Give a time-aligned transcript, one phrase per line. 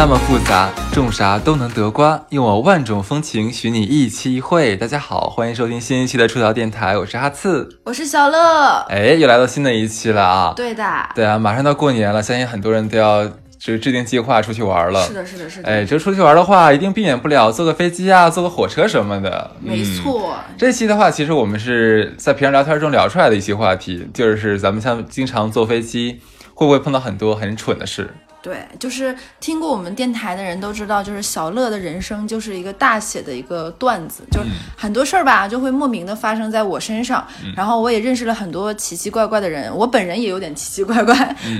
[0.00, 2.18] 那么复杂，种啥都能得瓜。
[2.30, 4.74] 用我万种风情，许你一期一会。
[4.74, 8.78] 大家好，欢迎收听新一期的出逃电台，我是哈刺，我是小乐。
[8.88, 10.54] 哎，又来到新的一期了啊！
[10.56, 10.82] 对的，
[11.14, 15.06] 对啊，马上到过年了，相信很多人都要就是制定计划出去玩了。
[15.06, 15.68] 是的，是的，是的。
[15.68, 19.50] 哎，这出去玩的话，一定避免不了坐个飞机啊，坐个火车什么的。
[19.60, 20.34] 没错。
[20.56, 26.22] 这期的话，其实我们是在平常聊天中聊出来的一些话题，就是咱们像经常坐飞机，
[26.54, 28.08] 会不会碰到很多很蠢的事？
[28.42, 37.26] 对，就是听过我们电台的人都知道，就是小乐的人生就是一个大写的一个段子，就是很多事儿吧，就会莫名的发生在我身上。
[37.54, 41.14] 然后我也认识了很多奇奇怪怪的人，我本人也有点奇奇怪怪。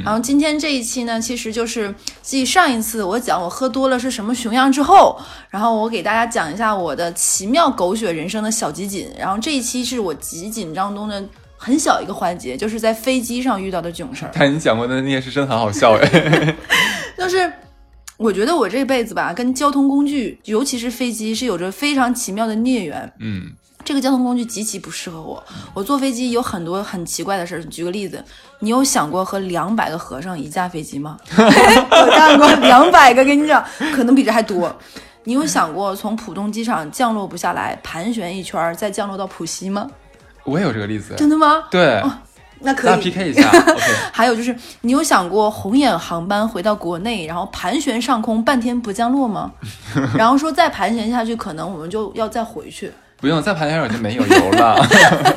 [0.04, 5.20] 然后今天这一期呢，其实就是继上一次我讲我喝多了是什么熊样之后，
[5.50, 9.06] 然后我给大家讲一下我的奇妙狗血人生的小集锦。
[9.18, 11.22] 然后这一期是我集锦当中的。
[11.62, 14.30] 很小一个环节，就是在飞机上遇到的囧事儿。
[14.34, 16.56] 但你讲过的那件事真的很好笑哎。
[17.18, 17.52] 就是
[18.16, 23.12] 我觉得我这辈子吧，跟交通工具，尤其是飞机，是有着非常奇妙的孽缘。
[23.18, 23.52] 嗯，
[23.84, 25.44] 这个交通工具极其不适合我。
[25.74, 27.64] 我坐飞机有很多很奇怪的事儿。
[27.64, 28.24] 举个例子，
[28.60, 31.18] 你有想过和两百个和尚一架飞机吗？
[31.36, 33.62] 我干过两百个，跟你讲，
[33.94, 34.74] 可能比这还多。
[35.24, 39.86] 你有想过从浦东机场降落不下来，盘旋一圈再降落到浦西吗？
[40.44, 41.64] 我也有这个例子，真的吗？
[41.70, 42.02] 对，
[42.60, 43.50] 那可以 PK 一下。
[44.12, 49.52] 还有就是，你有想过红眼航班回到国内，然后盘旋上空半天不降落吗？
[50.16, 52.92] 然后说再盘旋下去，可能我们就要再回去。
[53.20, 54.86] 不用再盘旋上就没有油了。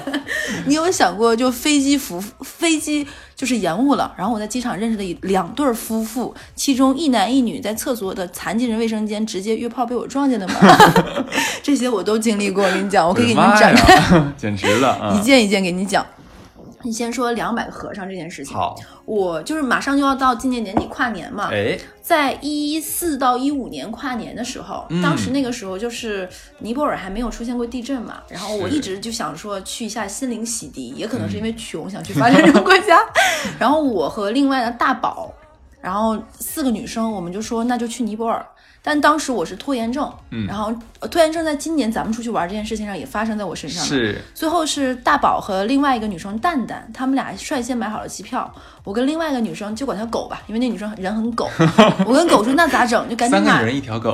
[0.65, 10.55] 你有想过，就飞机服飞机就是延误了，然后我在机场认识了两对夫妇，其中一男一女在厕所的残疾人卫生间直接约炮被我撞见的吗？
[11.61, 16.05] 这些我都经历过，我跟你讲，我可以给你展开，简直了，一件一件给你讲。
[16.83, 18.53] 你先说两百个和尚这件事情。
[18.55, 18.75] 好，
[19.05, 21.49] 我就是马上就要到今年年底跨年嘛。
[21.51, 26.27] 哎，在一四到一五年跨年的时候，当时那个时候就是
[26.59, 32.99] 尼泊尔还没有出现过地震嘛，然后我一直就想说去一下心灵洗涤，也可能是因为穷想去发展这个国家。
[33.57, 35.33] 然后我和另外的大宝，
[35.81, 38.45] 然后四个女生，我们就说那就去尼泊尔。
[38.85, 40.75] 但当时我是拖延症，嗯，然后
[41.09, 43.81] 拖延症在今年咱们出去玩这件事情上也发生在我身上。
[43.81, 48.53] 是，最后是大宝和另外一个女生蛋蛋，他们俩率先买好了机票。
[48.83, 51.49] 我跟另外一个女生就管她狗吧，因为那女生人很狗。
[52.05, 53.09] 我跟狗说那咋整？
[53.09, 53.45] 就赶紧买。
[53.45, 54.13] 三个女人一条狗。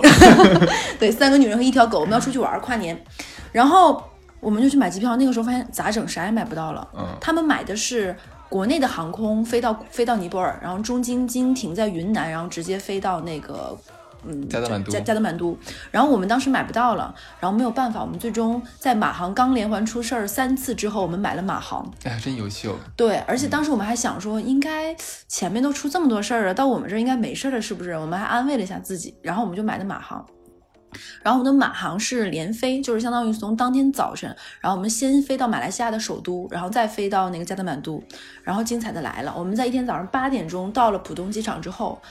[0.99, 2.95] 对，三个女人和一条狗，我们要出去玩跨年，
[3.51, 4.03] 然后
[4.39, 5.15] 我们就去买机票。
[5.15, 6.07] 那个时候发现咋整？
[6.07, 6.87] 啥也买不到了。
[6.95, 7.07] 嗯。
[7.19, 8.15] 他们买的是
[8.47, 13.75] 国内的航空飞到飞到尼泊尔，然后中经经停在云南，然后直接飞到那个。
[14.25, 15.57] 嗯，加德满都，加加德满都。
[15.91, 21.89] 然后我们当时买不到了，然后没有办法，我们最终在马航刚连环出事儿三次之后，我们买了马航。
[22.03, 22.75] 哎，真优秀。
[22.95, 24.95] 对，而且当时我们还想说，应该
[25.27, 27.91] 前面都出这么多事儿了，到我们这儿应该没事了，是不是？
[27.91, 30.25] 我们还安慰了一下自己，然后我们就买的马航。
[31.21, 34.27] 然后我们的马航是连飞，就是相当于从当天早晨，
[34.59, 38.03] 然后我们先飞到马来西亚的首都，然后再飞到那个加德满都。
[38.43, 42.01] 然后精彩的来了，我们在一天早上八点钟到了浦东机场之后。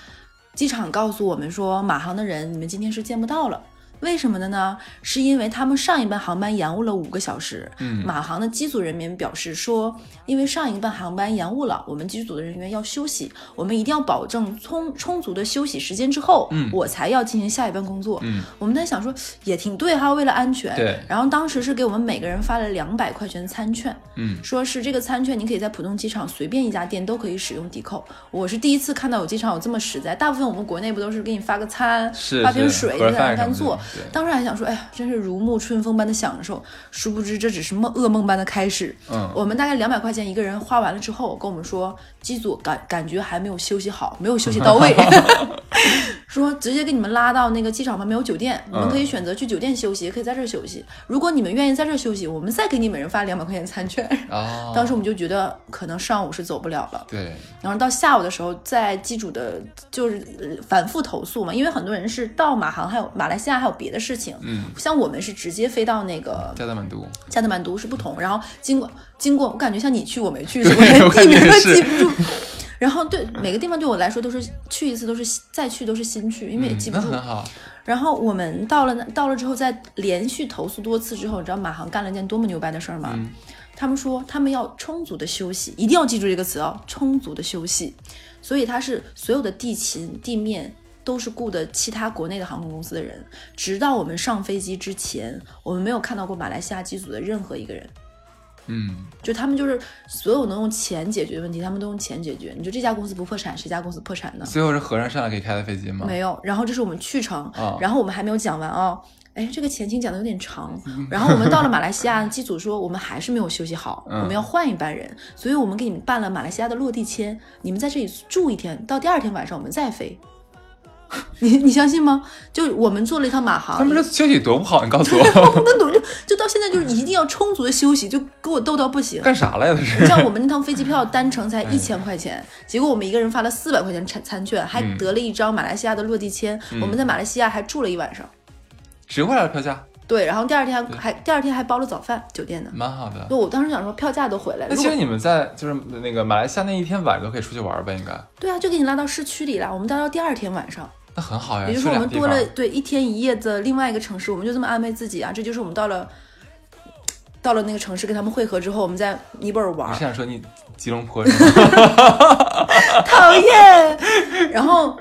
[0.58, 3.62] 机场告诉我们说，马航的人你们今天是见不到了。
[4.00, 4.76] 为什么的呢？
[5.03, 7.70] 是因为他们上一班航班延误了五个小时。
[7.78, 9.94] 嗯，马航的机组人员表示说，
[10.26, 18.20] 因为上一班航班延误了，我们机组的人员要休息，我们一定要保证充充足的休息时间之后，嗯，我才要进行下一班工作。
[18.22, 19.12] 嗯，我们在想说
[19.44, 20.75] 也挺对哈，为了安全。
[20.76, 20.98] 对。
[21.08, 23.94] 然后当时是给我们每个人发了两百块钱餐券。
[24.16, 28.04] 嗯，说是这个餐券你可以在浦东机场随便一家店都可以使用抵扣。
[28.31, 33.78] 我是第一次看到有机场有这么实在，大部分我们国内不都是给你发个餐，是发瓶水就在那干坐。
[34.12, 36.62] 当时还想说，哎呀，真是如沐春风般的享受。
[36.91, 38.94] 殊不知这只是梦噩梦般的开始。
[39.10, 44.94] 嗯，我们大概两百块钱一个人花完了之后，跟我们说机组感感觉还没有休息好，没有休息到位，
[46.28, 50.85] 说直接给你们拉到那个机场旁边有酒店，你们可以选择去酒店休息，也可以在这儿休息。
[51.06, 54.06] 如果你们愿意在这儿休息，我们再给你每人发两百块钱餐券。
[54.31, 57.06] 哦， 当时我们就觉得可能上午是走不了了。
[57.08, 64.36] 对，然后到下午的时候，在机组的就是反复投诉嘛，因为很多人是到马航还有马来西亚还有别的事情。
[64.42, 68.20] 嗯，像我们是直接飞到那个加德满都，加德满都是不同。
[68.20, 72.10] 然后经过经过，我感觉像你去我没去， 我连地名都记不住。
[72.78, 77.08] 然后对每个地方对我来说都是去一次都是再去都是新去，因为也记不住。
[77.10, 77.44] 很好。
[77.84, 83.19] 然后我们到了到了之后，在连续投诉多次之后，你知道马航干了件多么牛掰的事儿吗？
[83.75, 87.94] 他们说他们要充足的休息，一定要记住这个词哦，充足的休息。
[88.42, 90.75] 所以它是所有的地勤地面。
[91.08, 93.25] 都是雇的其他国内的航空公司的人，
[93.56, 97.88] 直到我们上飞机之前，我们没有看到过马来西亚机组的任何一个人。
[98.66, 102.55] 嗯，就他们就是所有能用钱解决的问题，他们都用钱解决。
[102.55, 104.44] 你说这家公司不破产，谁家公司破产呢？
[104.44, 106.05] 最后是和尚上来给开的飞机吗？
[106.06, 106.38] 没有。
[106.43, 109.00] 然后这是我们去程，啊然后我们还没有讲完哦。
[109.32, 110.78] 哎，这个前情讲的有点长。
[111.11, 120.19] 然后我们到了马来西亚，机组说我们还是没有休息好，嗯我们要换一班人，所以我们给你们办了马来西亚的落地签，你们在这里住一天，到第二天晚上我们再飞。
[121.40, 122.22] 你你相信吗？
[122.52, 129.22] 就我们做了一趟马航，他们这休息多不好，你告诉我，不能懂，就就到现在就是一定要充足的休息，就给我逗到不行。
[129.22, 129.75] 干啥来了？
[129.75, 130.06] 这你是？
[130.06, 136.60] 像我们那趟飞机票单程 哎才一千块钱，结果我们一个人发了四百块钱餐餐券，还嗯得了一张马来西亚的落地签。
[136.81, 138.28] 我们在马来西亚还住了一晚上，
[139.06, 142.70] 值回来了票价，对，然后第二天还还第二天还包了早饭，酒店的。
[142.75, 143.26] 蛮好的。
[143.31, 144.75] 就我当时想说，票价都回来了。
[144.75, 149.72] 那其实你们在就是那个马来西亚那一天晚上都可以出去玩呗，应该对啊，就给你拉到市区里了。
[149.72, 150.88] 我们待到第二天晚上，
[151.19, 151.67] 那很好呀。
[151.67, 155.32] 也就是说我们多了对一天一夜的另外一个城市，我们就这么安慰自己啊。
[155.32, 156.09] 这就是我们到了
[157.43, 160.00] 到了那个城市跟他们会合之后，我们在尼泊尔玩我是。
[160.00, 160.41] 想说你
[160.76, 161.25] 吉隆坡？
[163.05, 163.99] 讨厌。
[164.53, 164.97] 然后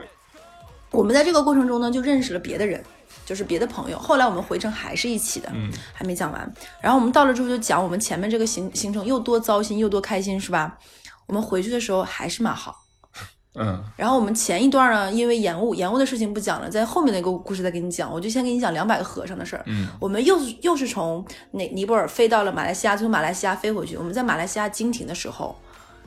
[0.89, 2.83] 我们在这个过程中呢，就认识了别的人，
[3.23, 3.99] 就是别的朋友。
[3.99, 6.51] 后来我们回程还是一起的，嗯，还没讲完。
[6.81, 10.77] 然后我们到了之后就讲我们前面这个行行程又多糟心又多开心，是吧？
[11.27, 12.73] 我们回去的时候还是马航。
[13.57, 18.11] 嗯，然后我们前一段呢，因为延误，延误的事情不讲了，在后面那个故事再给你讲。
[18.11, 19.63] 我就先给你讲两百个和尚的事儿。
[19.65, 23.97] 嗯，我们又是又是从那尼泊尔飞到了马来西亚，从马来西亚飞回去。
[23.97, 25.55] 我们在马来西亚经停的时候，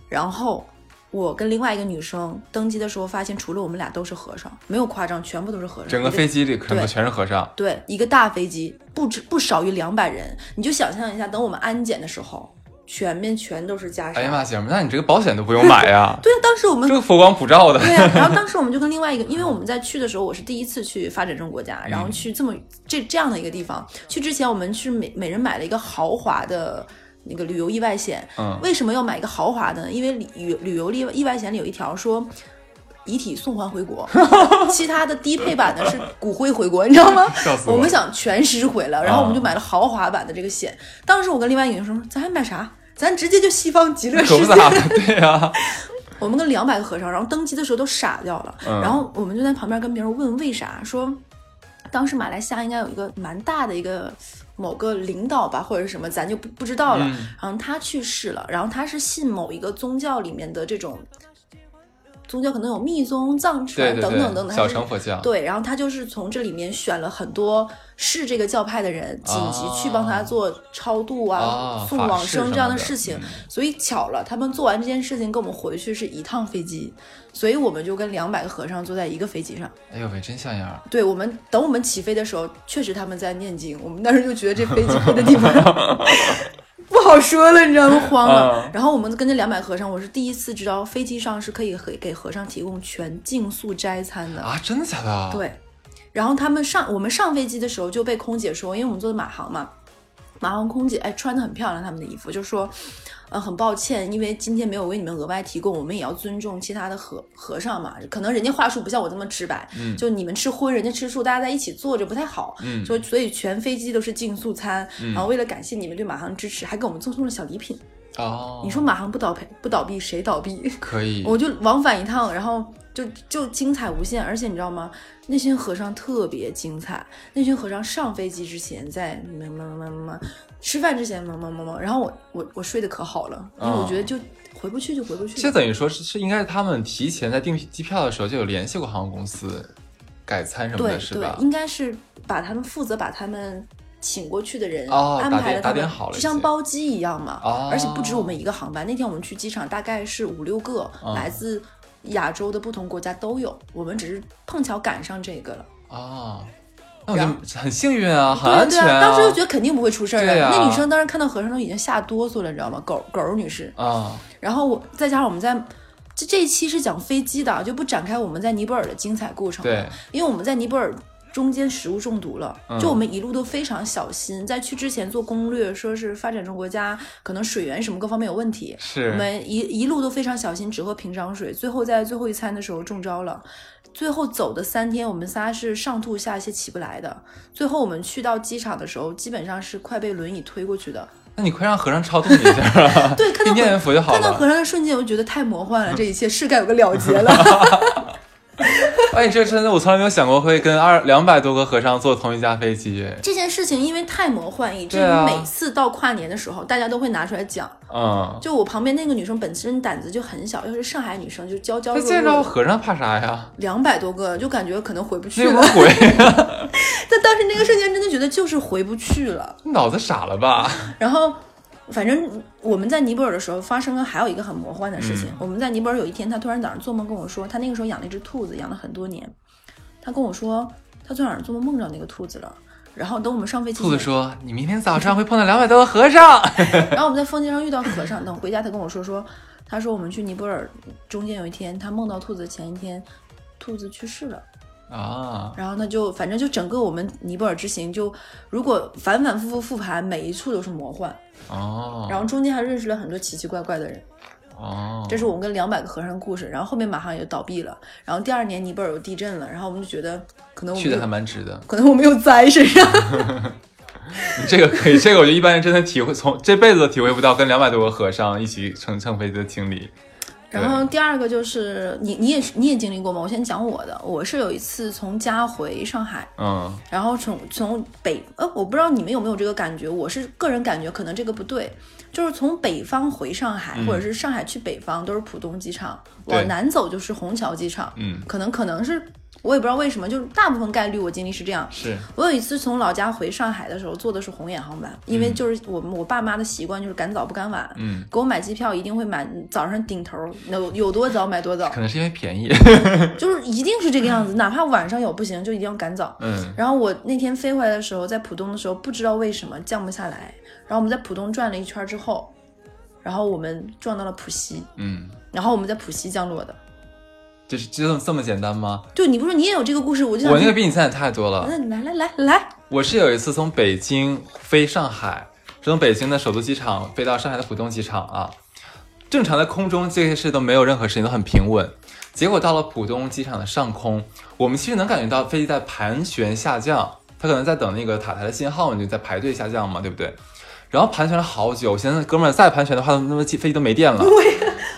[0.08, 0.64] 然后
[1.10, 5.88] 我跟另外一个女生登机的时候，发现除了我们俩都是和尚，没有夸张，全部都是和尚。
[5.88, 7.48] 整个飞机里可能全是和尚。
[7.56, 12.54] 对一个大飞机，不止不少于两百人，你就想象一下，等我们安检的时候，
[12.92, 14.16] 全面全都是袈裟。
[14.16, 16.18] 哎呀妈，姐们，那你这个保险都不用买呀？
[16.20, 17.78] 对啊，当时我们这个佛光普照的。
[17.78, 22.52] 对呀、然后当时我们就跟另外一个，因为我们在去的时候，我是第一次去发展中国家，然后去这么
[22.88, 23.86] 这这样的一个地方。
[24.08, 26.84] 去之前，我们是每每人买了一个豪华的
[27.22, 28.26] 那个旅游意外险。
[28.36, 29.92] 嗯为什么要买一个豪华的呢？
[29.92, 32.26] 因为旅旅旅游意意外险里有一条说。
[33.06, 34.08] 遗体送还回国，
[34.70, 37.26] 其他的低配版的是骨灰回国，你知道吗
[37.66, 40.76] 我们想全尸回来，然后我们就买了豪华版的这个险。
[41.06, 42.70] 当时我跟另外一个女生说，咱还买啥？
[43.00, 44.54] 咱直接就西方极乐世界。
[45.06, 45.50] 对呀、
[46.20, 51.10] 我们跟两百个和尚，然后登基的时候都傻掉了，嗯然后我们就在旁边跟别人问为啥，说
[51.90, 54.12] 当时马来西亚应该有一个蛮大的一个
[54.56, 57.06] 某个领导吧，或者是什么，咱就不不知道了。
[57.06, 60.98] 嗯然后他去世了，然后他是信某一个宗教里面的这种
[62.30, 65.20] 宗教，可能有密宗、藏传等等等等，小乘佛教。
[65.20, 73.16] 对，然后他就是从这里面选了很多是这个教派的人，紧急去帮他做超度啊、啊送往生这样的的事情。
[73.16, 76.94] 嗯所以巧了，他们做完这件事情跟我们回去是一趟飞机，
[77.32, 79.68] 所以我们就跟两百个和尚坐在一个飞机上。
[79.92, 80.80] 哎呦喂，真像样儿。
[80.88, 85.52] 对我们等我们起飞的时候，确实他们在念经，我们当时就觉得这飞机飞的地方
[86.90, 88.00] 不好说了，你知道吗？
[88.10, 88.64] 慌了。
[88.66, 94.42] 嗯然后我们跟那两百和尚，我是第一次知道飞机上是可以给给和尚提供全净素斋餐的。
[94.42, 95.52] 啊，真的假的？，对，
[96.12, 99.70] 然后他们上我们上飞机的时候就被空姐说，因为我们坐的马航嘛，
[100.40, 102.68] 马航空姐哎穿的很漂亮，他们的衣服就说，
[103.30, 117.78] 呃很抱歉，因为今天没有为你们额外提供，我们也要尊重其他的和和尚嘛，可能人家话术不像我这么直白，嗯就你们吃荤，人家吃素，大家在一起坐着不太好，嗯说所以全飞机都是净素餐，然后为了感谢你们对马航支持，还给我们赠送了小礼品。
[118.18, 120.68] 哦，你说马航不倒赔不倒闭，谁倒闭？
[120.80, 121.22] 可以？
[121.24, 124.90] 我就往返一趟，然后就就精彩无限，而且你知道吗？
[125.28, 127.06] 那群和尚特别精彩。
[127.32, 130.20] 那群和尚上飞机之前在么么么么么，
[130.60, 134.16] 吃饭之前么么么么，然后我我我睡得可好了，因为我觉得就
[134.54, 135.40] 回不去就回不去。
[135.40, 139.68] 这等于说是是应该是他们提前在订机票的时候就有联系过航空公司
[140.24, 141.36] 改餐什么的，是对吧，？
[141.40, 143.66] 应该是把他们负责把他们。
[144.02, 147.38] 请过去的人、安排了他们点好了就像包机一样嘛。
[147.44, 151.62] 哦而且不止我们一个航班，那天我们去机场大概是五六个、嗯来自
[152.04, 155.66] 亚洲的不同国家都有，我们只是碰巧赶上这个了。
[155.88, 156.42] 哦，
[157.16, 159.00] 那我就很幸运啊，很安全啊。
[159.00, 162.82] 当时就觉得肯定不会出事儿对呀那女生当时看到和尚都已经吓哆嗦了，你知道吗？
[162.84, 163.72] 狗狗儿女士。
[163.76, 165.54] 啊，然后我再加上我们在
[166.14, 169.70] 这这一期是讲飞机的，就不展开我们在尼泊尔的精彩过程了。
[169.70, 170.94] 对，因为我们在尼泊尔。
[171.32, 181.52] 中间食物中毒了，嗯就我们一路都非常小心，在去之前做攻略，说是发展中国家可能水源什么各方面有问题，是我们一一路都非常小心，只喝瓶装水。
[181.52, 183.40] 最后在最后一餐的时候中招了，
[183.92, 187.22] 最后走的三天，我们仨是上吐下泻起不来的。
[187.52, 191.06] 最后我们去到机场的时候，基本上是快被轮椅推过去的。
[191.36, 193.14] 那你快让和尚超度你一下啊！
[193.16, 194.48] 对，看到你 念念佛就好了看到和。
[194.48, 197.32] 尚的瞬间，我就觉得太魔幻了，这一切 是该有个了结了。
[199.20, 203.06] 哎哎，这真的我从来没有想过会跟二两百多个和尚坐同一架飞机。
[203.22, 207.70] 这件事情因为太魔幻，以至于每次到跨年的时候，大家都会拿出来讲。
[207.92, 213.46] 嗯，就我旁边那个女生本身胆子就很小，又是上海女生，就娇娇那见着弱弱的，和尚怕啥呀？
[213.58, 215.72] 两百多个，就感觉可能回不去了那有。
[215.76, 216.34] 鬼呀！
[217.10, 219.54] 但当时那个瞬间真的觉得就是回不去了。
[219.64, 220.70] 你脑子傻了吧？
[220.98, 221.30] 然后，
[221.90, 225.28] 反正我们在尼泊尔的时候发生了还有一个很魔幻的事情。
[225.28, 229.28] 嗯我们在尼泊尔有一天，他突然早上做梦跟我说，他那个时候养了一只兔子，养了很多年。
[230.02, 230.66] 他跟我说，
[231.06, 232.54] 他昨天晚上做梦梦着那个兔子了。
[232.94, 236.42] 然后等我们上飞机前，兔子说：“你明天早上会碰到两百多个和尚。
[236.90, 239.24] 然后我们在风机上遇到和尚，等回家他跟我说说，
[239.64, 240.68] 他说我们去尼泊尔
[241.08, 243.02] 中间有一天，他梦到兔子前一天，
[243.58, 244.42] 兔子去世了。”
[244.90, 248.12] 啊，然后呢，就反正就整个我们尼泊尔之行，就
[248.48, 251.14] 如果反反复复复盘，每一处都是魔幻。
[251.50, 254.00] 哦，然后中间还认识了很多奇奇怪怪的人，
[254.56, 256.48] 哦，这是我们跟两百个和尚的故事。
[256.48, 257.76] 然后后面马上也就倒闭了。
[258.04, 260.20] 然后第二年尼泊尔有地震了，然后我们就觉得
[260.54, 261.60] 可能我们有去的还蛮值的。
[261.66, 262.86] 可能我没有灾身上。
[264.48, 269.88] 这个可以，这个我觉得一般人真的体会，从这辈子都体会不到跟两百多个和尚一起乘乘飞机的经历。
[270.50, 270.60] 对。
[270.60, 273.20] 然后第二个就是你你也是你也经历过吗？
[273.20, 276.72] 我先讲我的，我是有一次从家回上海，嗯。
[276.90, 281.72] 然后从从北呃，我不知道你们有没有这个感觉，我是个人感觉可能这个不对，
[282.12, 283.86] 就是从北方回上海，嗯。
[283.86, 286.36] 或者是上海去北方都是浦东机场，对。
[286.36, 289.00] 往南走就是虹桥机场，嗯，可能可能是
[289.42, 291.66] 我也不知道为什么，就是大部分概率我经历是这样。
[291.70, 300.16] 是我有一次从老家回上海的时候坐的是红眼航班，因为就是我们我爸妈的习惯就是赶早不赶晚，嗯，给我买机票一定会买早上顶头，
[300.50, 302.48] 有有多早买多早，可能是因为便宜。
[303.18, 306.16] 就是一定是这个样子，哪怕晚上有不行，就一定要赶早。
[306.20, 310.34] 嗯然后我那天飞回来的时候，在浦东的时候，不知道为什么降不下来。
[310.66, 312.32] 然后我们在浦东转了一圈之后，
[313.02, 316.54] 然后我们撞到了浦西，嗯，然后我们在浦西降落的。
[317.50, 318.82] 就是就这么这么简单吗？
[318.94, 321.46] 对你不说你也有这个故事，我就想我那个比你惨太多了。
[321.48, 325.26] 那你来来来来，我是有一次从北京飞上海，
[325.60, 328.30] 是从北京的首都机场飞到上海的浦东机场啊。
[329.10, 331.68] 正常的空中这些事都没有任何事情，都很平稳。
[332.14, 334.04] 结果到了浦东机场的上空，
[334.36, 336.88] 我们其实能感觉到飞机在盘旋下降，
[337.18, 340.14] 它可能在等那个塔台的信号，你就在排队下降嘛，对不对？
[340.68, 344.04] 然后盘旋了好久，我寻思哥们儿再盘旋的话，那么机飞机都没电了。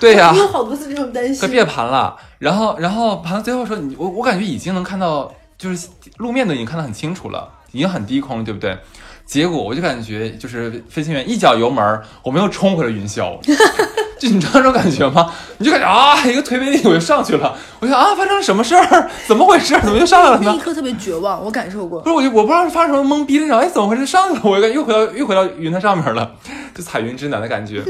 [0.02, 1.50] 对呀、我有好多次这种担快心。
[1.50, 2.16] 别盘了。
[2.40, 8.76] 然后，然后盘到最后说，你我我感觉已经能看到，就是路面都已经看得很清楚了，已经很低空了，对不对？
[9.24, 13.38] 结果我就感觉就是飞行员一脚油门，我们又冲回了云霄，
[14.18, 15.32] 就你知道那种感觉吗？
[15.58, 19.08] 你就感觉啊，一个推背力我就上去了，我就啊，发生了什么事儿？
[19.28, 19.78] 怎么回事？
[19.82, 20.58] 怎么就上来了呢那一？
[20.58, 22.10] 刻特别绝望，我感受过不。
[22.10, 24.04] 是，我就我不知道是发生什么懵逼了，然后哎，怎么回事？
[24.04, 26.32] 上去了，我又又回到又回到云的上面了，
[26.74, 27.82] 就彩云之南的感觉。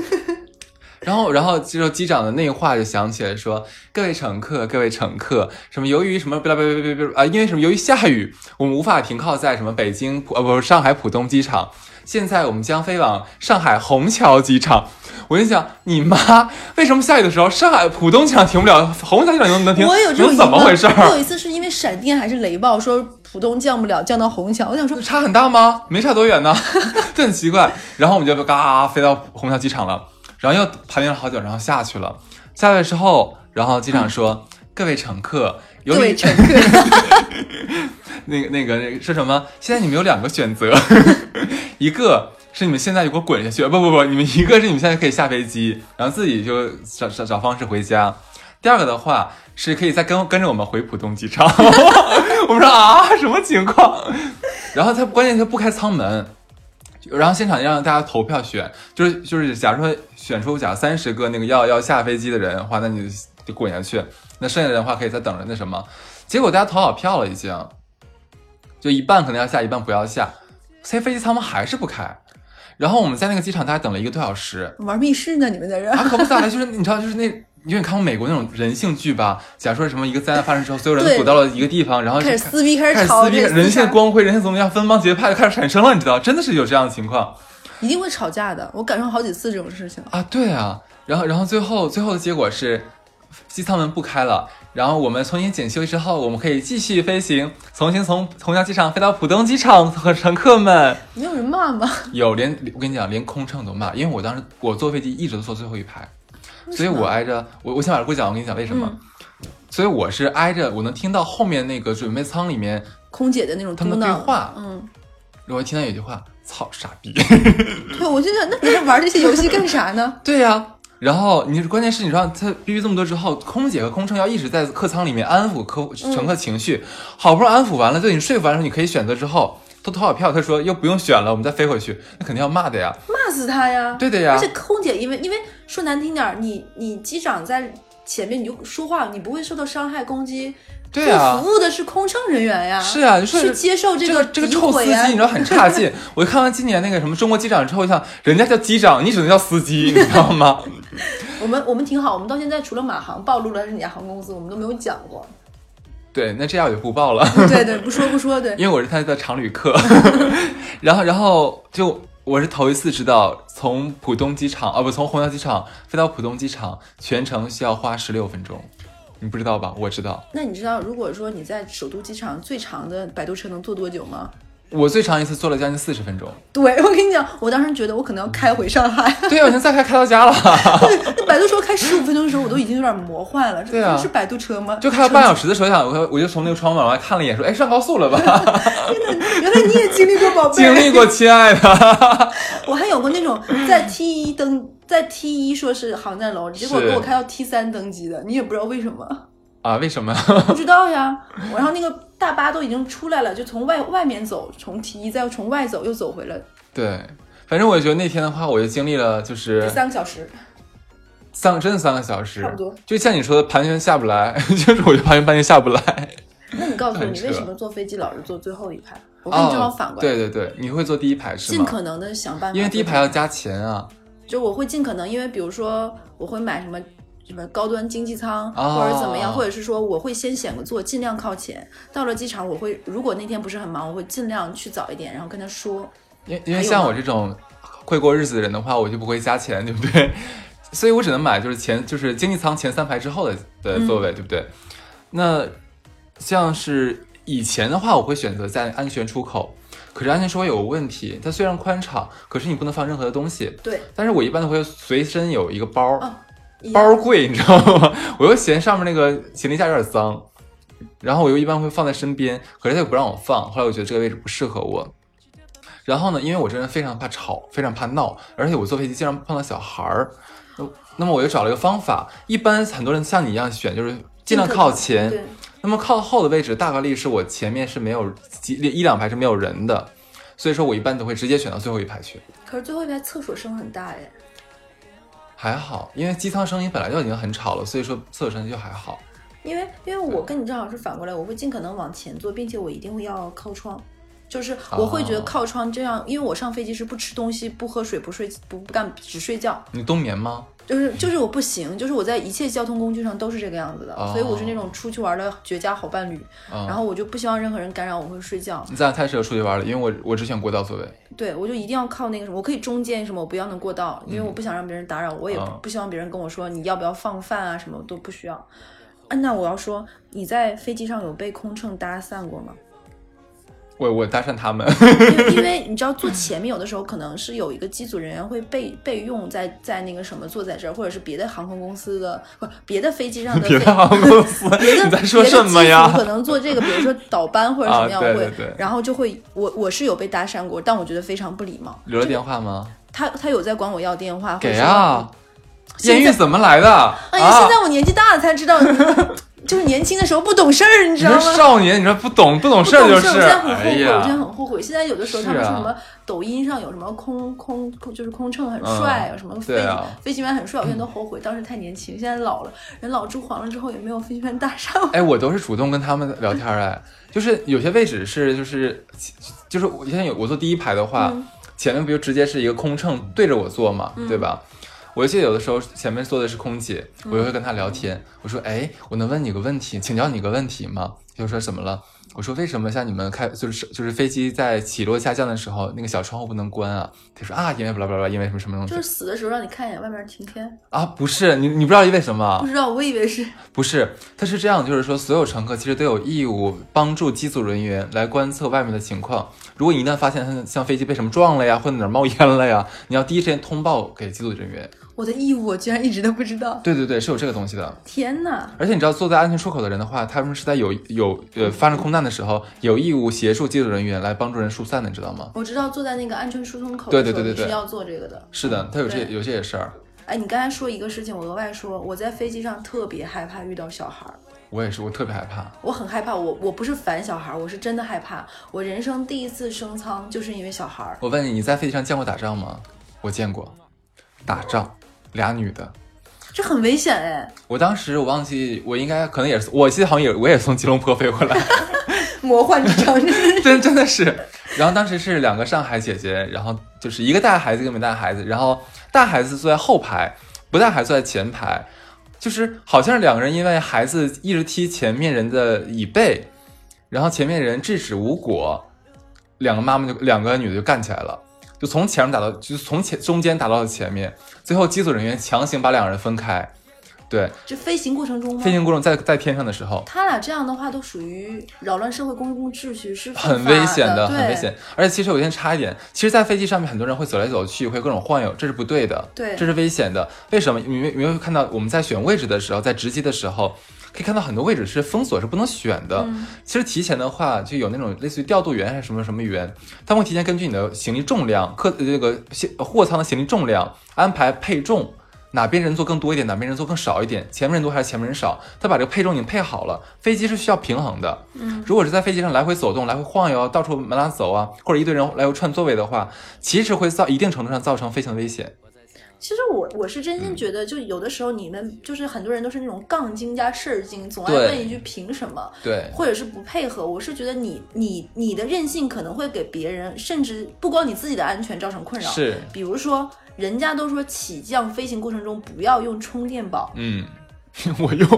[1.04, 11.71] 然后，然后这时候机长的那话就响起来说：“各位乘客，各位乘客，什么由于什么巴拉巴拉巴拉巴拉啊，因为什么由于下雨，我们无法停靠在什么北京浦呃不是上海浦东机场，
[12.04, 14.88] 现在我们将飞往上海虹桥机场。”
[15.28, 19.87] 我就想，你妈为什么下雨的时候上海浦东机场停不了，虹桥机场能能停？
[19.87, 20.94] 我有这种怎么回事儿？
[21.09, 24.68] 我有一次是因为闪电还是雷暴，说浦东降不了，降到虹桥。
[24.68, 25.82] 我想说，差很大吗？
[25.88, 26.54] 没差多远呢，
[27.14, 27.73] 这很奇怪。
[27.97, 30.02] 然后我们就嘎飞到虹桥机场了，
[30.42, 32.18] 然后又盘旋了好久，然后下去了。
[32.52, 36.42] 下来之后，然后机长说：“各位乘客，由于各位乘客，
[38.26, 39.46] 那个那个那个说什么？
[39.61, 40.75] 现在你们有两个选择，
[41.78, 48.12] 一个是你们现在就给我滚下去，不不不，你们一个是你们现在可以下飞机，然后自己就找找找方式回家。
[48.61, 51.46] 第二个的话是可以再跟跟着我们回浦东机场。
[52.49, 54.12] 我们说啊，什么情况？
[54.75, 56.26] 然后他关键他不开舱门，
[57.11, 64.04] 然后现场让大家投票选，就是就是假如说选出假如三十个那个要要下飞机的人的话，那你就就滚下去，
[64.38, 65.82] 那剩下的人的话可以再等着那什么。
[66.26, 67.52] 结果大家投好票了已经，
[68.80, 70.30] 就一半可能要下，一半不要下，
[70.82, 72.18] 所以飞机舱门还是不开。
[72.78, 75.49] 然后我们在那个机场大概等了一个多小时，玩密室呢？
[75.50, 75.90] 你们在这？
[75.90, 79.40] 啊，可不咋的，就是你知道，就是那，因为你看过美国那种人性剧吧？
[79.57, 87.35] 假如说什么一个灾难发生之后，所有人都躲到了一个地方，然后就开始撕逼，开开始始吵，撕逼，人性杀光辉，人性怎么样，分帮结派就开始产生了，你知道，真的是有这样的情况
[87.81, 88.71] 一定会吵架的。
[88.75, 90.02] 我赶上好几次这种事情。
[90.11, 92.85] 啊，对啊，然后然后最后最后的结果是
[93.49, 100.97] 机舱门不开了，然后我们重新检修之后，我们可以继续飞行，重新从虹桥机场飞到浦东机场和乘客们。
[101.14, 101.90] 没有人骂吗？
[102.12, 106.09] 有连我跟你讲，连空乘都骂，因为我当时我坐飞机一直都坐最后一排，
[106.71, 108.90] 所以我挨着我我先把这故事讲完，我跟你讲为什么。
[109.71, 114.87] 所以我是挨着，我能听到后面那个准备舱里面，空姐的那种他们的对话嗯，
[115.49, 117.11] 我会听到有句话：“操傻逼。
[117.12, 120.66] 对，我就想，那你还玩这些游戏干啥呢？” 对呀、
[120.99, 126.85] 然后你关键是你知道他逼这么多之后，空姐和空乘要一直在客舱里面安抚客乘客情绪，
[127.16, 132.95] 好不容易安抚完了，对你说服完了之后，你可以选择之后，都投好票，他说又不用选了，我们再飞回去，那肯定要骂的呀。
[133.09, 133.97] 骂死他呀！
[133.99, 135.37] 对的呀而且空姐因为因为
[135.67, 137.73] 说难听点儿，你你机长在
[138.05, 140.55] 前面你就说话，你不会受到伤害攻击。
[140.93, 142.79] 对啊服务的是空乘人员呀。
[142.79, 145.91] 是啊，你说去接受这个这个臭司机，你知道很差劲。
[146.15, 150.61] 我看完今年那个什么中国机长之后，想人家叫机长，你只能叫司机，你知道吗？
[151.41, 155.27] 我们我们挺好，我们到现在除了马航暴露了是哪家航空公司，我们都没有讲过。
[156.12, 157.25] 对，那这样我就不报了。
[157.49, 158.54] 对对，不说不说，对。
[158.59, 159.75] 因为我是他的常旅客，
[160.81, 168.62] 然后然后就我是头一次知道，从浦东机场啊不从虹桥机场飞到浦东机场全程需要花十六分钟，
[169.21, 169.75] 你不知道吧？
[169.78, 174.31] 我知道，那你知道，如果说你在首都机场最长的摆渡车能坐多久吗？
[174.73, 176.29] 我最长一次坐了将近四十分钟。
[176.52, 179.14] 对，我跟你讲，我当时觉得我可能要开回上海。
[179.29, 180.35] 对啊，我现在开开到家了，
[181.17, 183.62] 那百度车开十五分钟的时候，我都已经有点魔幻了。
[183.62, 184.76] 这 对啊是百度车吗？
[184.81, 188.19] 就开了半小时的时候，想我我就从那个窗户往外看了一眼，说：“哎，上高速了吧
[189.41, 190.57] 原来你也经历过，宝？”贝。
[190.57, 192.33] 经历过，亲爱的。
[192.67, 199.07] 我还有过那种在 T 一登，在 T 一说是航站楼，结果给我开到 T 三登机的，你也不知道为什么，
[199.62, 199.76] 啊？
[199.76, 200.14] 为什么？
[200.47, 201.17] 不知道呀。
[201.52, 201.91] 我然后那个
[202.23, 206.41] 大巴都已经出来了，就从外外面走，从 T 一再从外走，又走回来
[206.73, 207.00] 对，
[207.49, 210.31] 反正我觉得那天的话，我就经历了就是三个小时。
[211.33, 212.73] 三个真的三个小时，差不多。
[212.87, 216.09] 就像你说的，盘旋下不来， 就是我就盘旋半天下不来。
[216.52, 218.95] 那你告诉我，你为什么坐飞机老是坐最后一排？
[219.25, 221.57] 我跟你正好反过来，对对对，你会坐第一排是吗？
[221.57, 223.88] 尽可能的想办法，因为第一排要加钱啊。
[224.29, 226.79] 就我会尽可能，因为比如说我会买什么
[227.33, 231.67] 什么高端经济舱，哦或者怎么样，或者是说我会先选个座，尽量靠前。
[231.91, 235.91] 到了机场，我会如果那天不是很忙，我会尽量去早一点，然后跟他说。
[236.27, 237.35] 因因为像我这种
[237.87, 240.11] 会过日子的人的话，我就不会加钱，对不对？
[240.73, 244.47] 所以我只能买就是前就是经济舱前三排之后的的座位，对不对？
[245.11, 245.47] 那
[246.19, 249.55] 像是以前的话，我会选择在安全出口。
[249.95, 253.55] 可是安全出口有个问题，它虽然宽敞，可是你不能放任何的东西。
[253.62, 255.99] 对，但是我一般都会随身有一个包，
[256.72, 257.92] 包贵，你知道吗？
[258.18, 260.22] 我又嫌上面那个行李架有点脏，
[261.01, 263.51] 然后我又一般会放在身边，可是他又不让我放。
[263.51, 264.94] 后来我觉得这个位置不适合我。
[265.85, 270.12] 然后呢，因为我这人非常怕吵，非常怕闹，而且我坐飞机经常碰到小孩儿，
[270.57, 272.09] 那那么我又找了一个方法。
[272.29, 275.11] 一般很多人像你一样选，就是尽量靠前。
[275.11, 275.25] 对，
[275.61, 278.09] 那么靠后的位置，大概率是我前面是没有
[278.40, 279.88] 几一两排是没有人的，
[280.37, 282.20] 所以说我一般都会直接选到最后一排去。
[282.46, 284.09] 可是最后一排厕所声很大哎。
[285.42, 289.00] 还好，因为机舱声音本来就已经很吵了，所以说厕所声音就还好。
[289.42, 293.76] 因为因为我跟你正好是反过来，我会尽可能往前坐，并且我一定会要靠窗，
[294.28, 300.46] 就是我会觉得哦靠窗这样，因为我上飞机是不吃东西、不喝水、不睡、不不干只睡觉，你冬眠吗？
[300.64, 304.12] 就是就是我不行，就是我在一切交通工具上都是这个样子的，哦。
[304.12, 310.88] 所以我是那种出去玩的绝佳好伴侣，嗯，然后我就不希望任何人干扰我会睡觉，你咱俩太适合出去玩了，因为我我只选过道座位。
[311.16, 318.35] 对我就一定要靠那个什么，我可以中间什么，我不要能过道，因为我不想让别人打扰我，也不希望别人跟我说你要不要放饭啊什么都不需要。
[319.09, 322.55] 啊，那我要说你在飞机上有被空乘搭讪过吗？
[323.83, 341.79] 我我搭讪他们，因为 因为你知道坐前面有的时候可能是有一个机组人员会备备用在在那个什么坐在这儿，或者是别的航空公司的不别的飞机上的别飞的航空公司，别的你在说什么呀可能坐这个，比如说倒班或者什么样啊对会，对对然后就会我我是有被搭讪过，但我觉得非常不礼貌。
[341.87, 342.66] 留了电话吗？
[342.92, 345.11] 他他有在管我要电话，给说啊！
[345.79, 346.95] 现在艳遇怎么来的？
[347.11, 348.61] 哎呀，啊现在我年纪大了才知道，
[349.46, 351.18] 就是年轻的时候不懂事儿，你知道吗？
[351.37, 354.62] 少年，你说不懂不懂事儿就是，我现在很后哎悔，我现在，很后悔。
[354.62, 355.74] 现在有的时候他们说什么
[356.07, 364.88] 抖音上有什么空空空，就是空乘很帅，有什么飞啊飞行员很帅，我现在都后悔，当时太年轻，现在老了，人老珠黄了之后也没有飞行员搭讪我。
[364.92, 368.85] 哎，我都是主动跟他们聊天儿哎，就是有些位置是就是
[369.48, 371.24] 就是我现在有我坐第一排的话，嗯
[371.55, 374.40] 前面不就直接是一个空乘对着我坐嘛，对吧？
[374.94, 378.05] 我记得有的时候前面坐的是空姐，我就会跟她聊天。
[378.20, 381.83] 我说：“哎，我能问你个问题，请教你个问题吗？”就说怎么了？
[382.14, 390.85] 我说：“为什么像你们开就是就是飞机在起落下降的时候，那个小窗户不能关啊？”他说：“啊，因为巴拉巴拉因为什么什么东西就是死的时候让你看一眼外面晴天，啊？
[390.85, 392.46] 不是你你不知道因为什么不？
[392.46, 399.28] 知道，我以为是不是，它是这样，就是说所有乘客其实都有义务帮助机组人员来观测外面的情况。
[399.57, 404.68] 如果你一旦发现它像飞机被什么撞了呀，或者哪儿冒烟了呀，你要第一时间通报给机组人员。
[404.94, 406.61] 我的义务，我居然一直都不知道。
[406.62, 407.74] 对对对，是有这个东西的。
[407.85, 408.50] 天哪！
[408.59, 415.31] 而且你知道，坐在安全出口的人的话，他们是在有有呃发生空难的时候，有义务协助机组人员来帮助人疏散的，你知道吗？
[415.35, 418.28] 我知道坐在那个安全疏通口对对对对对你是要做这个的。
[418.31, 419.72] 是的，他有这有这些事儿。
[420.05, 424.14] 哎，你刚才说一个事情，我额外说，我在飞机上特别害怕遇到小孩儿，
[424.50, 425.50] 我也是，我特别害怕。
[425.62, 428.26] 我很害怕，我我不是烦小孩儿，我是真的害怕。
[428.50, 432.61] 我人生第一次升舱就是因为小孩儿，我问你，你在飞机上见过打仗吗？
[433.00, 433.55] 我见过，
[434.26, 434.74] 打仗，
[435.12, 435.72] 俩女的。
[436.35, 441.37] 这很危险哎，我当时我忘记，我应该可能也是，我记得好像也我也从吉隆坡飞回来，
[442.22, 443.07] 魔幻之城，
[443.44, 444.05] 真真的是。
[444.57, 448.59] 然后当时是两个上海姐姐，然后就是一个带孩子，一个没带孩子，然后
[448.90, 450.14] 带孩子坐在后排，
[450.51, 451.62] 不带孩子坐在前排，
[452.18, 456.25] 就是好像是两个人因为孩子一直踢前面人的椅背，
[456.88, 458.62] 然后前面人制止无果，
[459.37, 461.18] 两个妈妈就两个女的就干起来了。
[461.62, 466.53] 就从前面打到，就从前中间打到了前面，最后机组人员强行把两个人分开。
[467.09, 468.42] 对，这飞行过程中吗？
[468.42, 474.53] 飞行过程在在天上的时候，他俩这样的话都属于扰乱社会公共秩序，是很危险的，很危险。
[474.75, 480.09] 而且其实有一点差一点，其实，在飞机上面很多人会走来走去，会各种晃悠，这是不对的，对，这是危险的。
[480.31, 480.59] 为什么？
[480.59, 483.55] 你没没有看到我们在选位置的时候，在值机的时候。
[483.92, 486.07] 可以看到很多位置是封锁，是不能选的。
[486.44, 489.52] 其实提前的话，就有那种类似于调度员还是什么什么员，
[489.85, 492.22] 他会提前根据你的行李重量、客这个
[492.59, 494.94] 货仓的行李重量安排配重，
[495.33, 499.81] 哪边人坐更多一点，哪边人坐更少一点，前面人多还是前面人少，他把这个配重已经配好了。
[500.00, 506.09] 飞机是需要平衡的，嗯，如果是在飞机上来回走动、来回晃悠、到处满哪走啊，或者一堆人来回串座位的话，
[506.40, 508.55] 其实会造一定程度上造成飞行危险。
[509.22, 516.85] 其实我我是真心觉得，就有的时候你们就是很多人都是那种杠精加事儿精，总爱问一句凭什么，对，或者是不配合。
[516.85, 522.11] 我是觉得你你你的任性可能会给别人，甚至不光你自己的安全造成困扰。
[522.11, 527.06] 是，比如说人家都说起降飞行过程中不要用充电宝，嗯，
[527.78, 528.08] 我用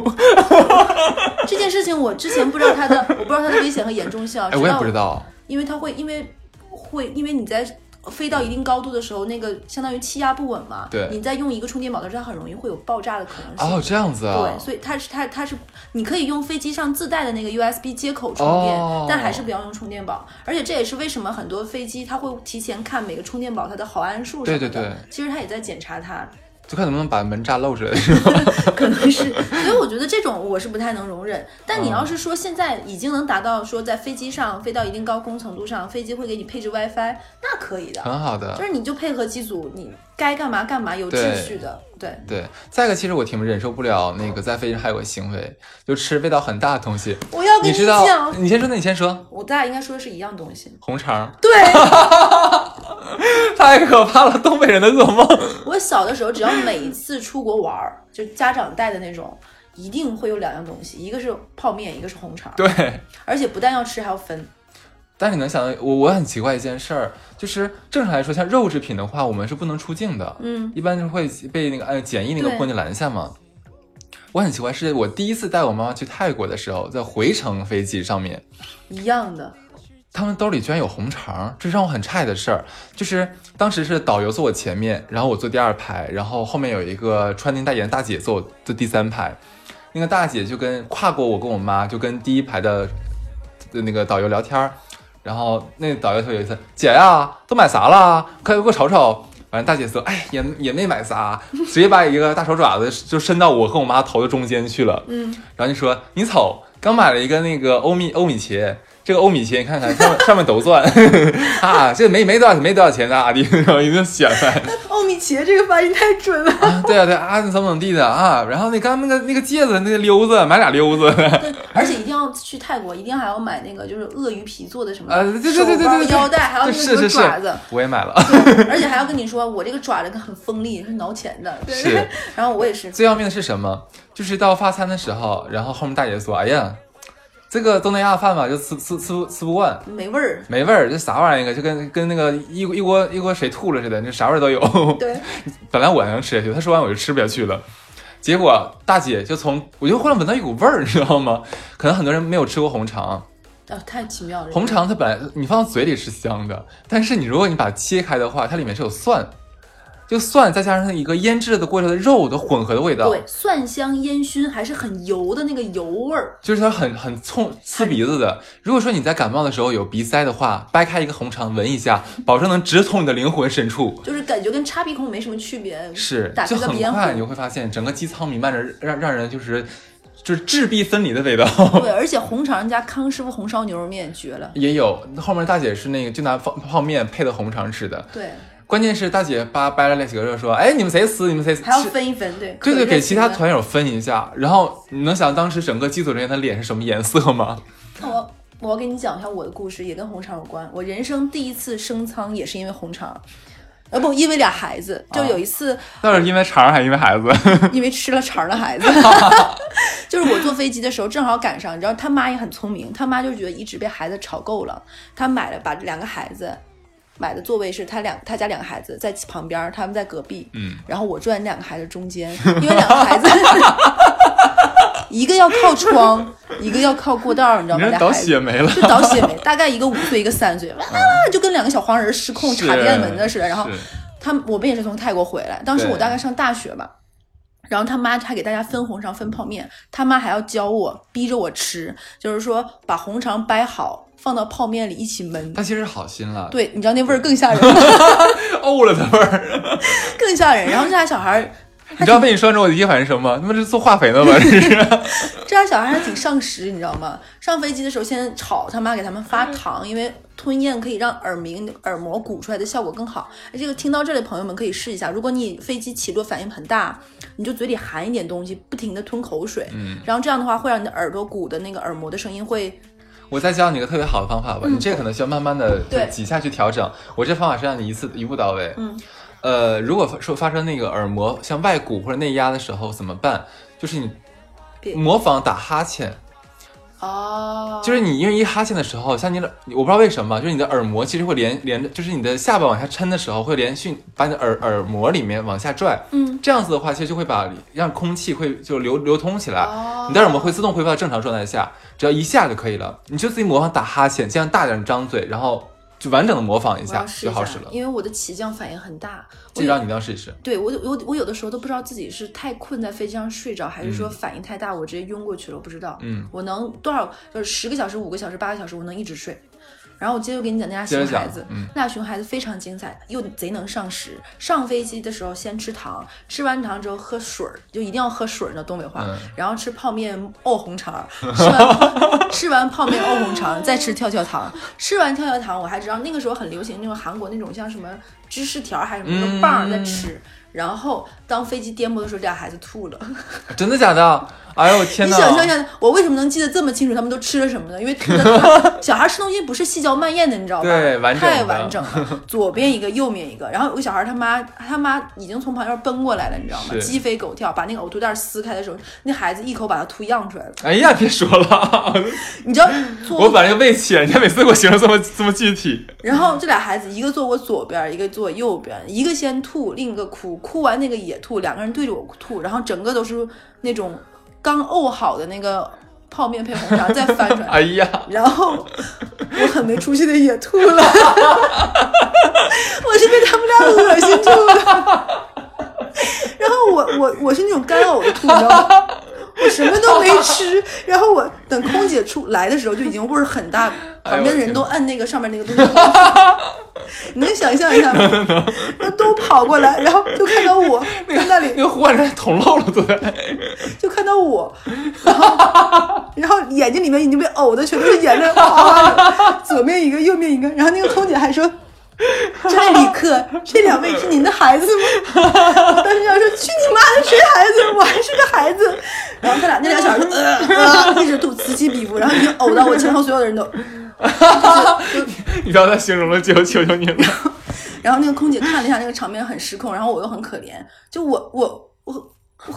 [1.46, 4.40] 这件事情，我之前不知道它的，我不知道它的危险和严重性。
[4.40, 6.34] 哎，我也不知道，因为它会，因为
[6.70, 7.78] 会，因为你在。
[8.10, 10.88] 飞到一定高度的时候，那个相当于气压不稳嘛。
[10.90, 11.08] 对。
[11.10, 13.76] 你再用一个充电宝的时候，它很容易会有爆炸的可能性。
[13.76, 14.36] 哦，这样子啊。
[14.36, 15.56] 对，所以它是它它是
[15.92, 20.26] 你可以用飞机上自带的那个 USB 接口充电，但还是不要用充电宝。
[20.44, 24.68] 而且这也是为什么很多飞机它会提前看每个充电宝它的毫安数什么的。
[24.68, 24.92] 对对对。
[25.10, 26.28] 其实它也在检查它。
[26.66, 27.90] 就看能不能把门炸漏出来？
[28.74, 31.46] 可能是，所以我觉得这种我是不太能容忍。
[31.66, 38.56] 但你要是说现在已经能达到说在飞机上飞到一定高空程度上，飞机会给你配置 WiFi，那可以的，很好的。
[38.56, 41.80] 就是你就配合机组，你该干嘛干嘛，有秩序的。
[41.98, 42.44] 对对。
[42.70, 47.16] 再一个，其实我挺忍受不了那个在飞机上还有个行为，就吃味道很大的东西。
[47.30, 49.26] 我要跟你讲，你先说，那你先说。
[49.30, 50.76] 我咱俩应该说的是一样东西。
[50.80, 51.32] 红肠。
[51.40, 51.50] 对。
[53.56, 55.26] 太可怕了，东北人的噩梦。
[55.64, 59.36] 我小的时候，只要每一次出国玩儿，就家长带的那种，
[59.74, 62.52] 一定会有两样东西，一个是泡面，一个是红肠。
[62.56, 62.68] 对，
[63.24, 64.46] 而且不但要吃，还要分。
[65.16, 70.36] 但你能想到，我我很奇怪一件事儿，就是正常来说，像肉制品的话，我们是不能出境的。
[70.40, 73.32] 嗯，一般就会被那个呃检疫那个关就拦下嘛。
[74.32, 78.42] 我很奇怪，是我第一次带我妈妈去泰国的时候，在回程飞机上面，
[78.88, 79.54] 一样的。
[80.12, 82.64] 他们兜里居然有红肠，这是让我很诧异的事儿。
[82.94, 89.36] 就是当时是导游坐我前面，然后我坐第二排，然后后面有一个穿金戴银的大姐坐坐第三排。
[89.92, 92.88] 那个大姐就跟跨过我跟我妈，就跟第一排的
[93.72, 94.72] 的那个导游聊天儿。
[95.24, 98.24] 然后那导游说有一次，姐呀，都买啥了？
[98.44, 99.24] 快给我瞅瞅。
[99.50, 105.02] 反正大姐说，哎，也也没买啥，直接把一个大手爪子就伸到我和我妈头的中间去了。
[105.08, 108.76] 嗯，然后就说，你瞅，刚买了一个那个欧米欧米茄。
[109.04, 110.82] 这个欧米茄，你看看上面上面都钻
[111.60, 114.62] 啊，这没没多少没多少钱咋地，然后一顿显摆。
[114.88, 116.50] 欧米茄这个发音太准了。
[116.52, 118.46] 啊，对啊对啊，怎么怎么地的啊？
[118.48, 121.14] 然后那刚那个那个戒指，那个溜子，买俩溜子。
[121.74, 125.12] 而且一定要去泰国，一定还要买那个就是鳄鱼皮做的什么
[125.52, 127.52] 手包、腰带，还要那个爪子。
[127.68, 128.14] 我也买了。
[128.70, 131.54] 而且还要跟你说，我这个爪子很锋利，是挠钱的。
[131.68, 132.08] 是。
[132.34, 132.90] 然后我也是。
[132.90, 133.82] 最要命的是什么？
[134.14, 136.74] 就是到发餐的时候，然后后面大姐说：“哎呀。”
[137.54, 141.54] 这个东南亚饭吧，就吃吃吃不吃不惯，没味儿，没味儿，这啥玩意儿？
[141.54, 144.60] 就跟跟那个一一锅一锅水吐了似的，就啥味儿都有。
[144.98, 145.16] 对，
[145.70, 147.62] 本来我还能吃下去，他说完我就吃不下去了。
[148.20, 151.42] 结果大姐就从我就忽然闻到一股味儿，你知道吗？
[151.76, 153.24] 可能很多人没有吃过红肠，
[153.68, 154.48] 啊，太奇妙了。
[154.50, 159.24] 红肠它本来你放到嘴里是香的，但是你如果你把它切开的话，它里面是有蒜。
[160.06, 168.40] 就蒜再加上它一个腌制的过程的肉的混合的味道，对，蒜香烟熏，还是很油的那个油味儿，就是它很很冲刺鼻子的。
[168.62, 175.92] 如果说你在感冒的时候有鼻塞的话，掰开一个红肠闻一下，保证能直冲你的灵魂深处，就是感觉跟插鼻孔没什么区别。
[175.94, 179.64] 是，就很快你会发现整个机舱弥漫着让让人就是
[180.22, 181.44] 就是质壁分离的味道。
[181.80, 188.06] 对，而且红肠加康师傅红烧牛肉面绝了，也有后面大姐是那个就拿泡泡面配的红肠吃的。
[188.12, 188.30] 对。
[188.74, 191.28] 关键是大姐扒掰了那几个肉说，哎，你们谁撕？
[191.28, 191.62] 你们谁死？
[191.62, 194.28] 还要分一分，对对对，给其他团友分一下。
[194.34, 197.56] 然后你能想当时整个机组人员的脸是什么颜色吗？
[198.02, 200.68] 我我给你讲一下我的故事，也跟红肠有关。
[200.72, 203.16] 我人生第一次升舱也是因为红肠，
[203.90, 205.06] 呃不，因为俩孩子。
[205.12, 207.30] 就有一次，到底是因为肠还是因为孩子？
[207.72, 208.88] 因为吃了肠的孩子，
[210.10, 214.82] 就是我坐飞机的时候正好赶上，你知道他妈也很聪明，他妈就觉得一直被孩子吵够了，
[215.14, 216.52] 他买了把两个孩子。
[217.18, 223.28] 买的座位是他两他家两个孩子在旁边，他们在隔壁，嗯，然后我坐在那两个孩子中间，因为两个孩子
[225.10, 226.26] 一个要靠窗，
[226.60, 227.86] 一个要靠过道，你知道吗？
[227.86, 228.68] 俩孩子血霉了。
[228.72, 230.78] 就倒血霉，大概一个五岁，一个三岁，啊，
[231.32, 233.46] 就跟两个小黄人失控是插电门的似的。
[233.46, 233.68] 然后
[234.18, 236.90] 他们我们也是从泰国回来，当时我大概上大学吧。
[237.68, 245.54] 然后他妈还给大家分红肠分泡面，他妈还要教我，逼着我吃，就是说把红肠掰好，放到泡面里一起焖。
[245.54, 247.74] 他其实好心了，对，你知道那味儿更吓人吗？
[248.64, 249.78] 呕了的味儿。
[250.18, 250.70] 更吓人。
[250.70, 251.52] 然后这俩小孩儿，
[251.98, 253.36] 你知道被你说中，我的第一反应是什么？
[253.38, 254.32] 他妈这是做化肥的吧？
[254.40, 254.70] 这是。
[255.46, 257.20] 这俩小孩还挺上食，你知道吗？
[257.38, 263.28] 上飞机的时候先炒，他妈给他们发糖，因为吞咽可以让耳鸣、耳膜鼓出来的效果更好。
[263.52, 265.10] 哎，这个听到这里，朋友们可以试一下。
[265.10, 266.98] 如果你飞机起落反应很大，
[267.36, 272.80] 你就嘴里含一点东西，不停的吞口水，嗯，然后这样的话会让你的耳朵鼓的那个耳膜的声音会
[273.34, 276.88] 我再教你一个特别好的方法吧，你这个可能需要慢慢的嗯对几下去调整。
[277.16, 278.72] 我这方法是让你一次一步到位。
[278.76, 278.96] 嗯，
[279.40, 283.44] 呃，如果说发生那个耳膜像外鼓或者内压的时候怎么办？
[283.76, 284.08] 就是你
[284.94, 286.16] 模仿打哈欠，
[287.00, 303.00] 哦，就是你因为一哈欠的时候，像你的我不知道为什么，就是你的耳膜其实会连连着，就是你的下巴往下撑的时候会连续把你的耳耳膜里面往下拽，嗯，这样子的话，其实就会把让空气会就流流通起来，哦你的耳膜会自动恢复到正常状态下，只要一下就可以了。
[303.06, 307.68] 你就自己模仿打哈欠，尽量大点张嘴，然后就完整的模仿一下就好使了。
[307.70, 309.26] 因为我的起降反应很大。
[309.54, 310.34] 我这招你一定要试一试。
[310.42, 315.98] 对我我我有的时候都不知道自己是太困在飞机上睡着，还是说嗯反应太大，我直接晕过去了，我不知道。
[316.02, 319.40] 嗯，我能多少就是十个小时、五个小时、八个小时，我能一直睡。
[319.98, 324.20] 然后我接着给你讲那俩熊孩子，嗯那俩熊孩子非常精彩，又贼能上食。
[324.38, 329.02] 上飞机的时候先吃糖，吃完糖之后喝水儿，就一定要喝水儿呢，东北话。
[329.06, 334.52] 嗯然后吃泡面熬红肠， 吃完 吃完泡面熬红肠，再吃跳跳糖。
[334.78, 337.88] 吃完跳跳糖，我还知道那个时候很流行那种韩国那种像什么
[338.28, 340.20] 芝士条还是什么棒儿在吃。
[340.52, 342.98] 然后当飞机颠簸的时候，这俩孩子吐了。
[343.56, 344.28] 真的假的？
[344.54, 345.12] 哎呦我天你！
[345.12, 346.94] 想象一下，我为什么能记得这么清楚？
[346.94, 347.80] 他们都吃了什么呢？
[347.80, 350.68] 因为吐的 小孩吃东西不是细嚼慢咽的，你知道吧？
[350.68, 353.50] 对完整太完整了， 左边一个，右面一个。
[353.50, 356.80] 然后有个小孩他妈他妈已经从旁边奔过来了，你知道吗？
[356.80, 360.52] 鸡飞狗跳，把那个呕吐袋撕开的时候，那孩子一口把它吐漾出来了。
[360.62, 361.94] 哎呀，别说了，
[362.44, 362.68] 你知道
[363.10, 365.86] 我，把那个胃切，人家每次给我形容这么这么具体。
[366.02, 373.26] 然后这俩孩子一个坐我左边，一个坐我右边，一个先吐，另一个哭，哭完那个也吐，两个人对着我吐，然后整个都是
[373.62, 373.98] 那种
[374.44, 375.68] 刚沤好的那个
[376.10, 377.46] 泡面配红茶再翻出来。
[377.46, 378.66] 哎呀， 然后
[379.40, 380.82] 我很没出息的也吐了，
[382.84, 385.06] 我是被他们俩恶心吐了。
[386.38, 388.86] 然后我我我是那种干呕的吐，你知道吗？
[389.42, 393.72] 我什么都没吃，然后我等空姐出来的时候就已经味儿很大，
[394.04, 395.62] 旁边人都按那个上面那个东西。
[397.14, 398.44] 你能想象一下吗？
[398.78, 402.84] 那都跑过来，然后就看到我在那里那个患者捅漏了，对。
[403.78, 404.52] 就看到我，
[405.04, 410.48] 然后然后眼睛里面已经被呕的全都是眼泪，哗哗的，左面一个，右面一个。
[410.50, 411.50] 然后那个空姐还说
[412.48, 414.82] ：“张旅客，这两位是您的孩子吗？”
[415.16, 417.52] 我当时想说：“去你妈的，谁孩子？
[417.76, 418.78] 我还是个孩子。”
[419.22, 423.48] 然后他俩那俩小孩就呃呃一直吐，此起彼伏，然后已经呕到我前后所有的人都。
[425.44, 427.04] 你不要再形容了，求求求你了。
[427.82, 430.54] 然后那个空姐看了一下那个场面很失控，然后我又很可怜，
[430.90, 431.94] 就我我我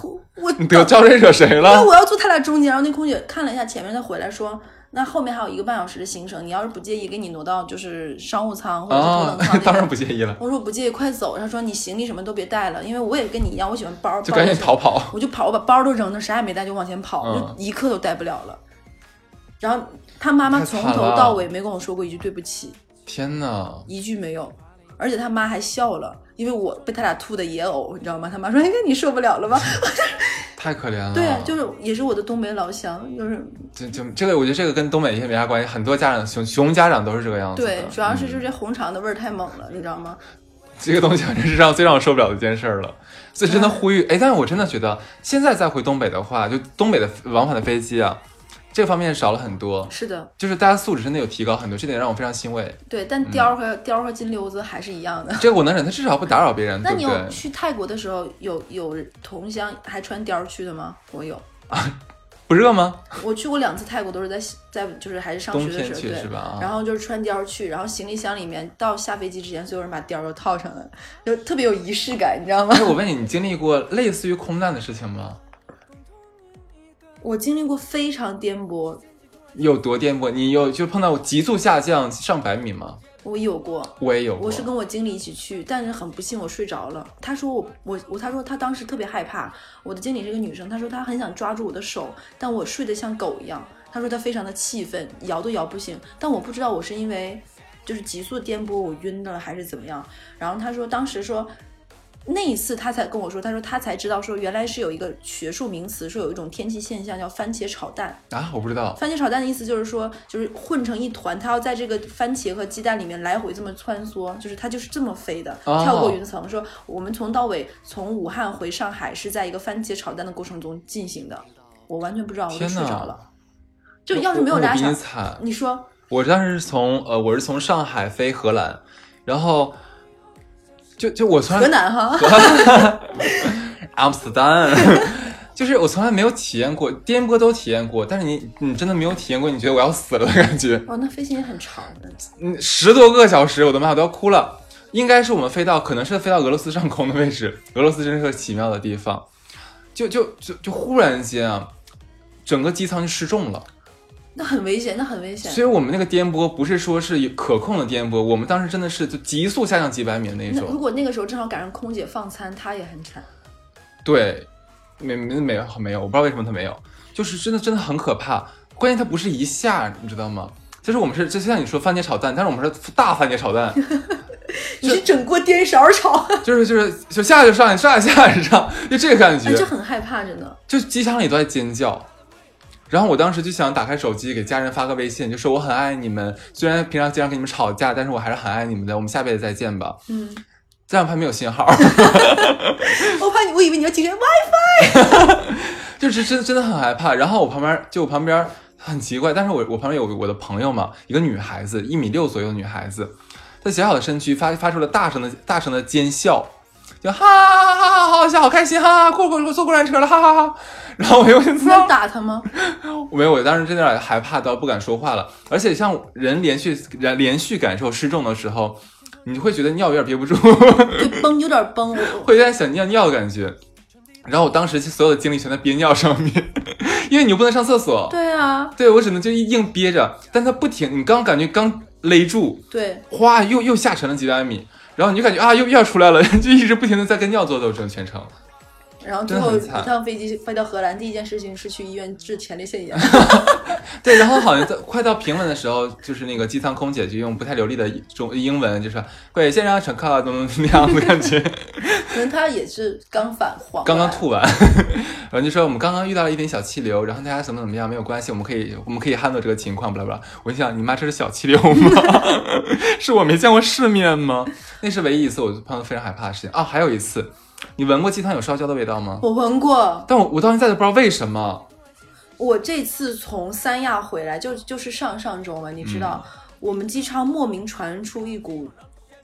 [0.02, 1.88] 我我你得招谁惹谁了因为？
[1.88, 4.60] 我要坐他俩中间，然后那空姐看了一下前面，她回来说，
[4.92, 9.88] 那后面还有一个半小时的行程，你要是不介意，给你挪到就是商务舱或者是头啊等舱、那， 当然。
[9.88, 11.38] 不介意了，我说我不介意，快走。
[11.38, 15.04] 他说你行李什么都别带了，因为我也跟你一样，我喜欢包，就赶紧包逃跑。
[15.14, 18.58] 我就跑，我把包都扔那，啥也没带就往前跑，嗯就一刻都带不了了。
[19.60, 19.86] 然后
[20.20, 22.74] 他妈妈从头到尾没跟我说过一句对不起，
[23.06, 23.74] 天哪！
[23.88, 24.52] 一句没有，
[24.98, 28.30] 而且他妈还笑了，因为我被他俩吐的也呕，你知道吗？
[28.32, 29.60] 他妈说：“哎，你受不了了吧
[30.58, 37.62] 太可怜了。？”对，就是也是我的东北老乡，就是就就这个，我觉得这个跟东北一些没啥关系，很多家长熊熊家长都是这个样子。
[37.64, 40.18] 对，主要是嗯就是这红肠的味儿太猛了，你知道吗？
[40.80, 42.96] 这个东西，反正是让最让我受不了的一件事儿了。
[43.34, 48.18] 所以真的呼吁，哎，但是我真的觉得现在再回东北的话，就东北的往返的飞机啊，
[48.78, 52.78] 这方面少了很多，是的，就是大家素质真的有提高很多，这点让我非常欣慰。
[52.88, 55.36] 对，但貂儿和、貂儿和金溜子还是一样的。
[55.42, 57.10] 这个我能忍，他至少不打扰别人， 那你有？
[57.28, 60.96] 去泰国的时候，有有同乡还穿貂儿去的吗？
[61.12, 61.42] 我有，
[62.46, 62.94] 不热吗？
[63.26, 70.88] 我去过两次泰国，都是在在就是还是上学的时候，去对是吧啊然后就是穿貂儿去，然后行李箱里面到下飞机之前，所有人把貂儿都套上了，
[71.26, 72.84] 就特别有仪式感，你知道吗哎，？
[72.84, 75.36] 我问你，你经历过类似于空难的事情吗？
[77.22, 78.98] 我经历过非常颠簸，
[79.56, 80.32] 有多颠簸？
[80.32, 83.00] 你有就碰到急速下降上百米吗？
[83.24, 84.48] 我有过，我也有过。
[84.48, 87.06] 我是跟我经理一起去，但是很不幸我睡着了。
[87.20, 89.54] 他说我我我，他说他当时特别害怕。
[89.84, 93.68] 我的经理是个女生，她说她很想抓住我的手，但我睡得像狗一样。
[93.92, 96.00] 她说她非常的气愤，摇都摇不醒。
[96.18, 97.42] 但我不知道我是因为
[97.84, 100.06] 就是急速颠簸我晕了还是怎么样。
[100.38, 101.46] 然后他说当时说。
[102.30, 108.20] 那一次他才跟我说，他说他才知道说原来是有一个学术名词，说有一种天气现象叫番茄炒蛋。
[108.32, 108.94] 啊，我不知道。
[108.96, 116.48] 番茄炒蛋的意思就是说，就是混成一团，它要在这个番茄和鸡蛋里面来回这么穿梭，就是它就是这么飞的，哦跳过云层。
[116.50, 121.42] 说我们从到尾从武汉回上海是在一个番茄炒蛋的过程中进行的，
[121.88, 123.18] 我完全不知道，我就睡着了。
[124.04, 125.46] 就要是没有大家想，你。
[125.46, 128.80] 你说我当时是从呃，我是从上海飞荷兰，
[129.26, 129.74] 然后
[130.98, 133.00] 就就我从来河南哈，
[133.96, 134.76] 阿姆斯特丹，
[135.54, 144.60] 就是我从来没有体验过颠簸都体验过，但是你你真的没有体验过，你觉得我要死了的感觉，哦，那飞行也很长的，嗯，十多个小时，我的妈，我都要哭了。
[144.94, 147.60] 应该是我们飞到，可能是飞到俄罗斯上空的位置。
[147.74, 149.22] 俄罗斯真是个奇妙的地方，
[149.94, 151.68] 就就就就忽然间啊，
[152.46, 153.62] 整个机舱就失重了。
[154.40, 155.64] 那很危险，那很危险所。
[155.64, 160.80] 以我们那个颠簸不是说是可控的颠簸，我们当时真的是就急速下降几百米的那种如。
[160.80, 163.24] 果那个时候正好赶上空姐放餐，她也很惨。
[164.04, 164.48] 对，
[165.00, 166.80] 没没没有没有，我不知道为什么她没有，
[167.16, 168.48] 就是真的真的很可怕。
[168.76, 170.48] 关键它不是一下，你知道吗？
[170.84, 173.74] 就是我们是就像你说番茄炒蛋，但是我们是大番茄炒蛋，
[174.80, 179.66] 你是整锅颠勺炒， 就是就是就下就上，上下就上，就这个感哎，觉就。
[179.66, 180.58] 很害怕，真的。
[180.68, 182.06] 就机舱里都在尖叫。
[182.90, 189.96] 然后我当时就想打开手机给家人发个微信，就说我很爱你们，虽然平常经常跟你们吵架，但是我还是很爱你们的，我们下辈子再见吧。
[190.10, 190.34] 嗯，
[190.88, 191.66] 这样怕没有信号，
[193.22, 195.38] 我怕你，我以为你要提神 WiFi。
[196.00, 197.16] 就是真真的很害怕。
[197.16, 198.46] 然后我旁边就我旁边
[198.78, 203.16] 很奇怪，但是我我旁边有我的朋友嘛，一个女孩子，一米六左右的女孩子，
[203.64, 206.48] 她小小的身躯发发出了大声的大声的尖笑，
[207.02, 210.56] 就哈哈哈哈哈，好好笑，好开心，哈哈，过过坐过山车了，哈哈哈。
[210.98, 212.42] 然后我又你要打他吗？
[213.12, 215.28] 没有，我当时真的有点害怕到不敢说话了。
[215.50, 218.76] 而且像人连续连连续感受失重的时候，
[219.26, 221.96] 你会觉得尿有点憋不住，就 崩，有点崩。
[222.26, 223.54] 会有点想尿尿的感觉。
[224.26, 226.34] 然后我当时所有的精力全在憋尿上面，
[227.10, 238.22] 因为你又不能上厕所，对啊，对我只能就硬憋着，但它不停，你刚感觉刚勒住，对，哗，又又下沉了几百米，然后你就感觉啊，又又要出来了， 就一直不停的在跟尿做斗争，全程。
[239.08, 242.98] 然后最后一趟飞机飞到荷兰，第一件事情是去医院治前列腺炎。
[244.04, 251.40] 对，然后好像在快到平稳的时候，就是那个机舱空姐就用不太流利的中英文，就说“各位先生、乘客”怎么怎么样的感觉，
[252.14, 254.08] 可能他也是刚返 黄，刚刚。
[254.18, 254.42] 吐完，
[255.30, 260.22] 然后就说我们刚刚遇到了一点小气流，然后大家怎么怎么样，没有关系，我们可以我们可以 handle 这个情况，巴拉巴拉。
[260.44, 262.02] 我就想，你妈这是小气流吗？
[263.00, 264.44] 是我没见过世面吗？
[264.82, 266.64] 那是唯一一次我碰到非常害怕的事情啊。
[266.64, 267.32] 还有一次，
[267.76, 269.20] 你闻过鸡汤有烧焦的味道吗？
[269.22, 271.66] 我闻过，但我我到现在都不知道为什么。
[272.38, 276.24] 我这次从三亚回来，就就是上上周嘛，你知道，
[276.60, 278.70] 我们机舱莫名传出一股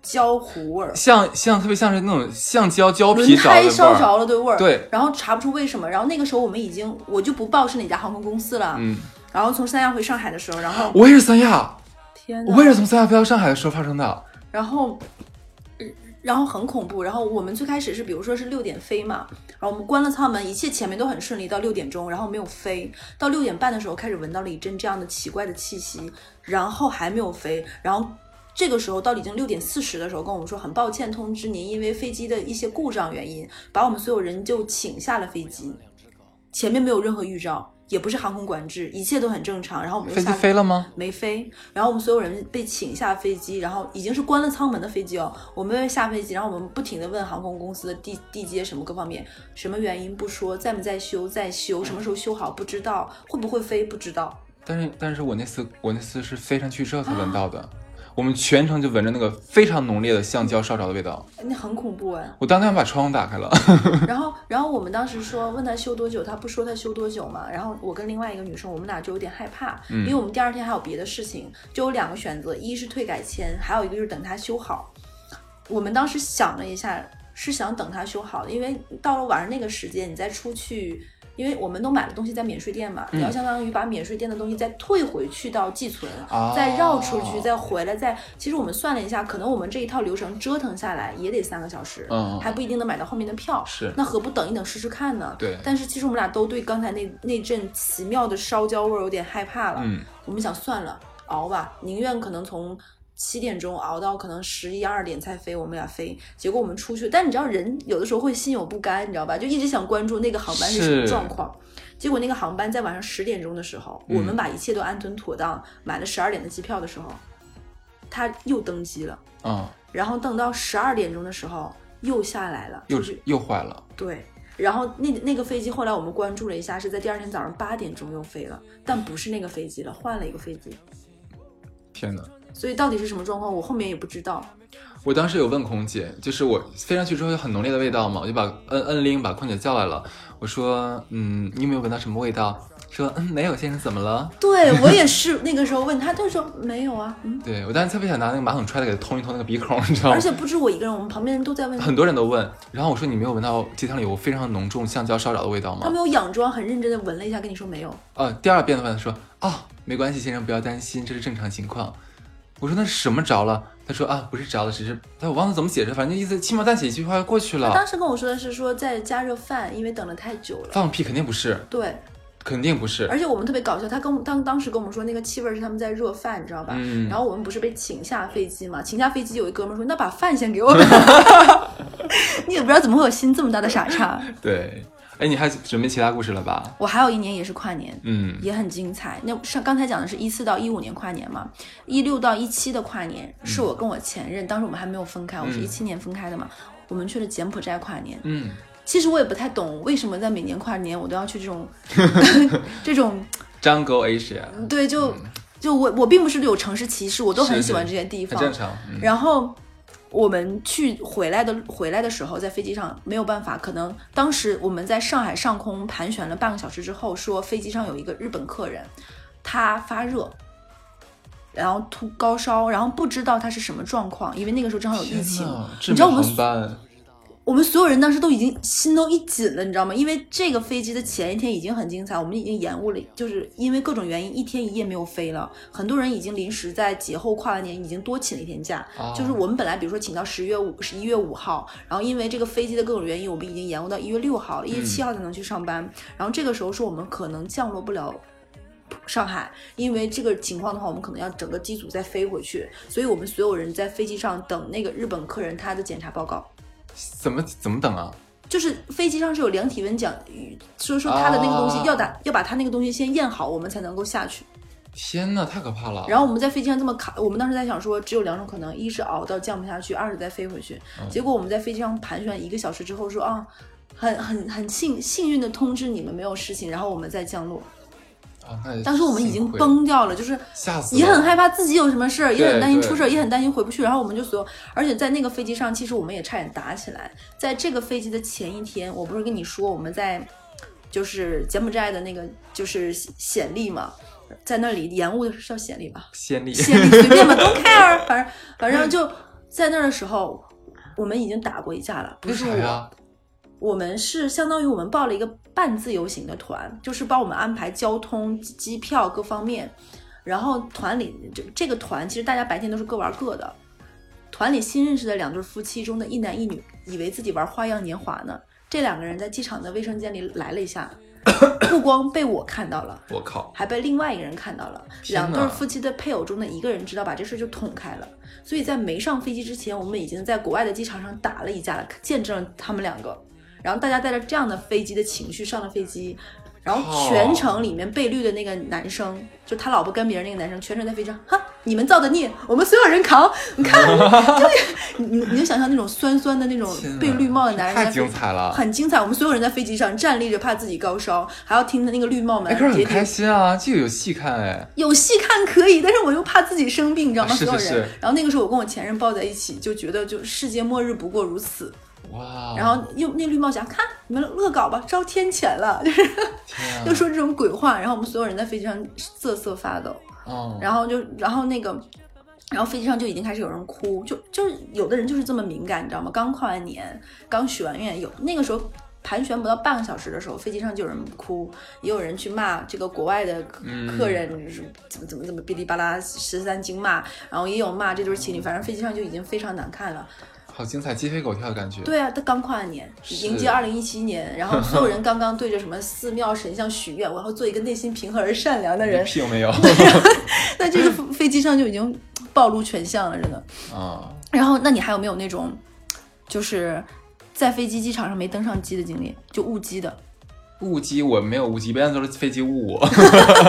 [0.01, 4.57] 焦糊味儿，像像特别像是那种橡胶胶轮胎烧，着了的味儿。
[4.57, 8.75] 对，然后查不出为什么，然后那个时候我们已经，我就不报是哪家航空公司了。
[8.79, 8.97] 嗯，
[9.31, 11.71] 然后从三亚回上海的时候，然后我也是三亚，
[12.15, 14.23] 天哪，我也是从三亚飞到上海的时候发生的。
[14.51, 15.07] 然后，呃
[16.23, 17.03] 然后很恐怖。
[17.03, 19.27] 然后我们最开始是，比如说是六点飞嘛，
[19.59, 28.09] 然后我们关了舱门，一切前面都很顺利，到六点钟，然后没有飞，到六点半的时候开始闻到了一阵这样的奇怪的气息，然后还没有飞，然后。
[28.55, 35.73] 这个时候到已经六点四十的时候，跟我们说很抱歉通知您，因为飞机的一些故障原因，把我们所有人就请下了飞机。
[36.51, 39.81] 前面没有任何预兆，也不是航空管制，一切都很正常。
[39.81, 40.87] 然后我们就飞机飞了吗？
[40.95, 57.69] 没飞，然后我们所有人被请下飞机，然后已经是关了舱门的飞机哦，我们下飞机，然后我们不停的问航空公司的地地接什么各方面，什么原因不说，在没在修，在修，什么时候修好不知道，会不会飞不知道，但是但是我那次我那次是飞上去之后才闻到的。
[58.15, 61.25] 我们全程就闻着那个非常浓烈的橡胶烧着的味道。
[61.43, 62.29] 那很恐怖哎。
[62.39, 63.49] 我当天把窗户打开了。
[64.07, 67.49] 然后，然后我们当时说问他修多久，他不说他修多久嘛。
[67.49, 74.93] 然后我跟另外一个女生，我们俩就有点害怕，因为我们第二天还有别的事情，就有两个选择，一是退改签，还有一个就是等他修好。
[75.69, 77.03] 我们当时想了一下，
[77.33, 81.01] 是想等他修好的，因为到了晚上那个时间，你再出去。
[81.35, 86.11] 因为我们都买了东西在免税店嘛，你要相当于把免税店的东西再退回去到寄存，
[86.55, 95.35] 再绕出去，再回来，再其实我们算了一下，可能我们这一套流程折腾下来也得三个小时，嗯，还不一定能买到后面的票，是，那何不等一等试试看呢？
[95.39, 95.57] 对。
[95.63, 102.77] 但是其实我们俩都对刚才那那阵奇妙的烧焦味有点害怕了，嗯，我们想算了，熬吧，宁愿可能从。
[103.23, 109.37] 七点钟熬到可能十一二点才飞，我们俩飞，结果我们出去，但你知道人有的时候会心有不甘，你知道吧？
[109.37, 111.55] 就一直想关注那个航班是什么状况。
[111.97, 117.09] 结果那个航班在晚上十点钟的时候，我们把一切都安顿妥当，买了十二点的机票的时候，
[118.09, 119.17] 他又登机了。
[119.45, 119.65] 嗯。
[119.93, 123.81] 然后等到十二点钟的时候又下来了，又是又坏了。
[123.95, 124.25] 对。
[124.57, 130.77] 然后那那个飞机后来我们关注了一下，是在第二天早上八点钟又飞了，但不是那个飞机了，换了一个飞机。
[131.93, 132.21] 天哪！
[132.53, 134.43] 所以到底是什么状况，我后面也不知道。
[135.03, 140.01] 我当时有问空姐，就是我飞上去之后有很浓烈的味道嘛，我就把摁摁铃把空姐叫来了。
[140.39, 142.57] 我说，嗯，你有没有闻到什么味道？
[142.89, 144.29] 说，嗯，没有，先生，怎么了？
[144.39, 147.13] 对我也是那个时候问他，他说没有啊。
[147.23, 150.15] 嗯，对我当时特别想拿那个马桶揣子给他通一通那个鼻孔，你知道吗？
[150.15, 152.49] 而且不止我一个人，我们旁边人都在问，很多人都问。
[152.71, 155.81] 然后我说，你没有闻到机舱里有非常浓重橡胶烧着的味道吗？
[155.83, 157.93] 他没有佯装，很认真的闻了一下，跟你说没有。
[158.13, 159.51] 呃，第二遍的话他说，哦，
[159.83, 161.93] 没关系，先生不要担心，这是正常情况。
[162.59, 163.61] 我说那是什么着了？
[163.85, 167.67] 他说啊，不是着了，只是但我忘了怎么解释，反正意思轻描淡写一句话就过去了。
[167.69, 170.69] 他当时跟我说的是说在加热饭，因为等了太久了。
[170.71, 171.59] 放屁，肯定不是。
[171.69, 171.97] 对，
[172.45, 173.05] 肯定不是。
[173.09, 176.73] 而且我们特别搞笑，他跟当当时跟我们说那个气味是他们在热饭，你知道吧？
[176.77, 177.09] 嗯。
[177.09, 178.81] 然后我们不是被请下飞机嘛？
[178.81, 180.87] 请下飞机有一哥们说那把饭先给我们。
[182.47, 184.21] 你也不知道怎么会有心这么大的傻叉。
[184.41, 184.85] 对。
[185.19, 186.75] 哎，你还准备其他故事了吧？
[186.77, 189.19] 我还有一年也是跨年，嗯，也很精彩。
[189.23, 191.47] 那上刚才讲的是一四到一五年跨年嘛，
[191.85, 196.49] 一六到一七的跨年是我跟我前任，当时我们还没有分开，我是一七年分开的嘛。
[196.87, 198.49] 我们去了柬埔寨跨年，嗯，
[198.85, 201.67] 其实我也不太懂为什么在每年跨年我都要去这种
[202.83, 203.23] 这种
[203.61, 205.13] Jungle Asia，对，就
[205.59, 208.71] 就我我并不是有城市歧视，我都很喜欢这些地方，正常。
[209.01, 209.55] 然后。
[210.13, 218.85] 我们去回来的回来的时候，在飞机上没有办法，可能当时我们在上海上空盘旋了半个小时之后，说飞机上有一个日本客人，
[219.41, 220.31] 他发热，
[221.51, 225.47] 然后突高烧，然后不知道他是什么状况，因为那个时候正好有疫情，
[225.87, 226.23] 你知道我们。
[227.45, 229.93] 我们所有人当时都已经心都一紧了，你知道吗？
[229.93, 235.51] 因为这个飞机的前一天已经很精彩，我们已经延误了，就是因为各种原因，一天一夜没有飞了。
[235.69, 245.83] 很多人已经临时在节后跨完年已经多请了一天假，就是我们本来比如说请到十月五十一月五号，然后因为这个飞机的各种原因，我们已经延误到一月六号了，一月七号才能去上班。
[246.15, 248.15] 然后这个时候是我们可能降落不了
[249.05, 256.47] 上海，因为这个情况的话，我们可能要整个机组再飞回去，所以我们所有人在飞机上等那个日本客人他的检查报告。
[256.93, 258.13] 怎么怎么等啊？
[258.49, 260.13] 就是飞机上是有量体温讲，
[260.77, 264.45] 说说他的那个东西要打，要把他那个东西先验好，我们才能够下去。
[264.93, 266.05] 天呐，太可怕了！
[266.07, 270.79] 然后我们在飞机上这么卡，我们当时在想说，只有两种可能：一是熬到降不下去，二是再飞回去。
[271.09, 273.43] 结果我们在飞机上盘旋一个小时之后，说啊，
[273.95, 277.63] 很很很幸幸运的通知你们没有事情，然后我们再降落。
[278.83, 280.37] 当时我们已经崩掉了，就是
[280.91, 283.83] 也很害怕自己有什么事儿，也很担心出事儿，也很担心回不去。
[283.83, 287.11] 然后我们就所有，而且在那个飞机上，其实我们也差点打起来。
[287.37, 290.27] 在这个飞机的前一天，我不是跟你说我们在
[290.91, 292.23] 就是柬埔寨的那个
[292.53, 293.93] 就是暹粒嘛，
[294.45, 296.09] 在那里延误的是叫暹粒吧？
[296.13, 299.09] 暹粒，暹粒随便吧，Don't care，反正反正就
[299.49, 300.43] 在那儿的时候，
[300.95, 302.89] 我们已经打过一架了，不是我。
[303.63, 309.73] 我们是相当于我们报了一个半自由行的团，就是帮我们安排交通、机票各方面。
[310.25, 313.55] 然后团里这这个团其实大家白天都是各玩各的。
[314.29, 318.37] 团里新认识的两对夫妻中的一男一女，以为自己玩花样年华呢。
[318.69, 320.91] 这两个人在机场的卫生间里来了一下，
[321.69, 324.85] 不光被我看到了，我靠，还被另外一个人看到了。
[325.07, 328.07] 两对夫妻的配偶中的一个人知道把这事就捅开了。
[328.43, 333.17] 所以在没上飞机之前，我们已经在国外的机场上打了一架了，见证了他们两个。
[333.63, 336.15] 然后大家带着这样的飞机的情绪上了飞机，
[336.61, 344.47] 然后全程里面被绿的那个男生，就他老婆跟别人那个男生，全程在飞机上，哈，你们造的孽，我们所有人扛，你看， 就
[344.97, 348.51] 你你你就想象那种酸酸的那种被绿帽的男人太精彩了。
[348.53, 349.01] 很精彩。
[349.01, 352.83] 我们所有人在飞机上站立着，怕自己高烧，还要听着那个绿帽们哎，可是很。
[352.83, 354.67] 开心啊，这个有戏看哎。
[354.75, 357.31] 有戏看可以，但是我又怕自己生病，你知道吗？
[357.31, 357.67] 啊是所有人。
[357.67, 361.73] 是是然后那个时候我跟我前任抱在一起，就觉得就世界末日不过如此。
[362.13, 366.05] 哇，然后又那绿帽侠，看你们恶搞吧，招天谴了， 就是
[366.45, 367.79] 天啊就说这种鬼话。
[367.79, 369.95] 然后我们所有人在飞机上瑟瑟发抖。
[370.25, 371.77] 哦，然后就然后那个，
[372.49, 376.09] 然后飞机上就已经开始有人哭，就就是有的人就是这么敏感，你知道吗？
[376.13, 381.51] 刚跨完年，刚许完愿，有那个时候盘旋不到半个小时的时候，飞机上就有人哭，
[381.81, 383.43] 也有人去骂这个国外的
[383.97, 390.07] 客人是怎么怎么怎么哔哩吧啦十三经骂，然后也有骂这对情侣，反正飞机上就已经非常难看了。
[390.55, 391.81] 好精彩，鸡飞狗跳的感觉。
[391.81, 392.87] 对啊，他刚跨完年，
[393.23, 399.05] 迎接二零一七年，然后所有人 刚刚对着什么寺庙神像许愿，我要做一个内心平和而善良的人一。
[399.05, 399.51] 屁用没有
[400.59, 401.99] 那这个飞机上就已经
[402.33, 403.43] 暴露全相了，真的。
[403.75, 404.07] 啊？
[404.31, 405.51] 然后，那你还有没有那种，
[406.27, 406.83] 就是
[407.33, 409.97] 在飞机机场上没登上机的经历，就误机的？
[410.61, 412.89] 误机我没有误机，别人都是飞机误我。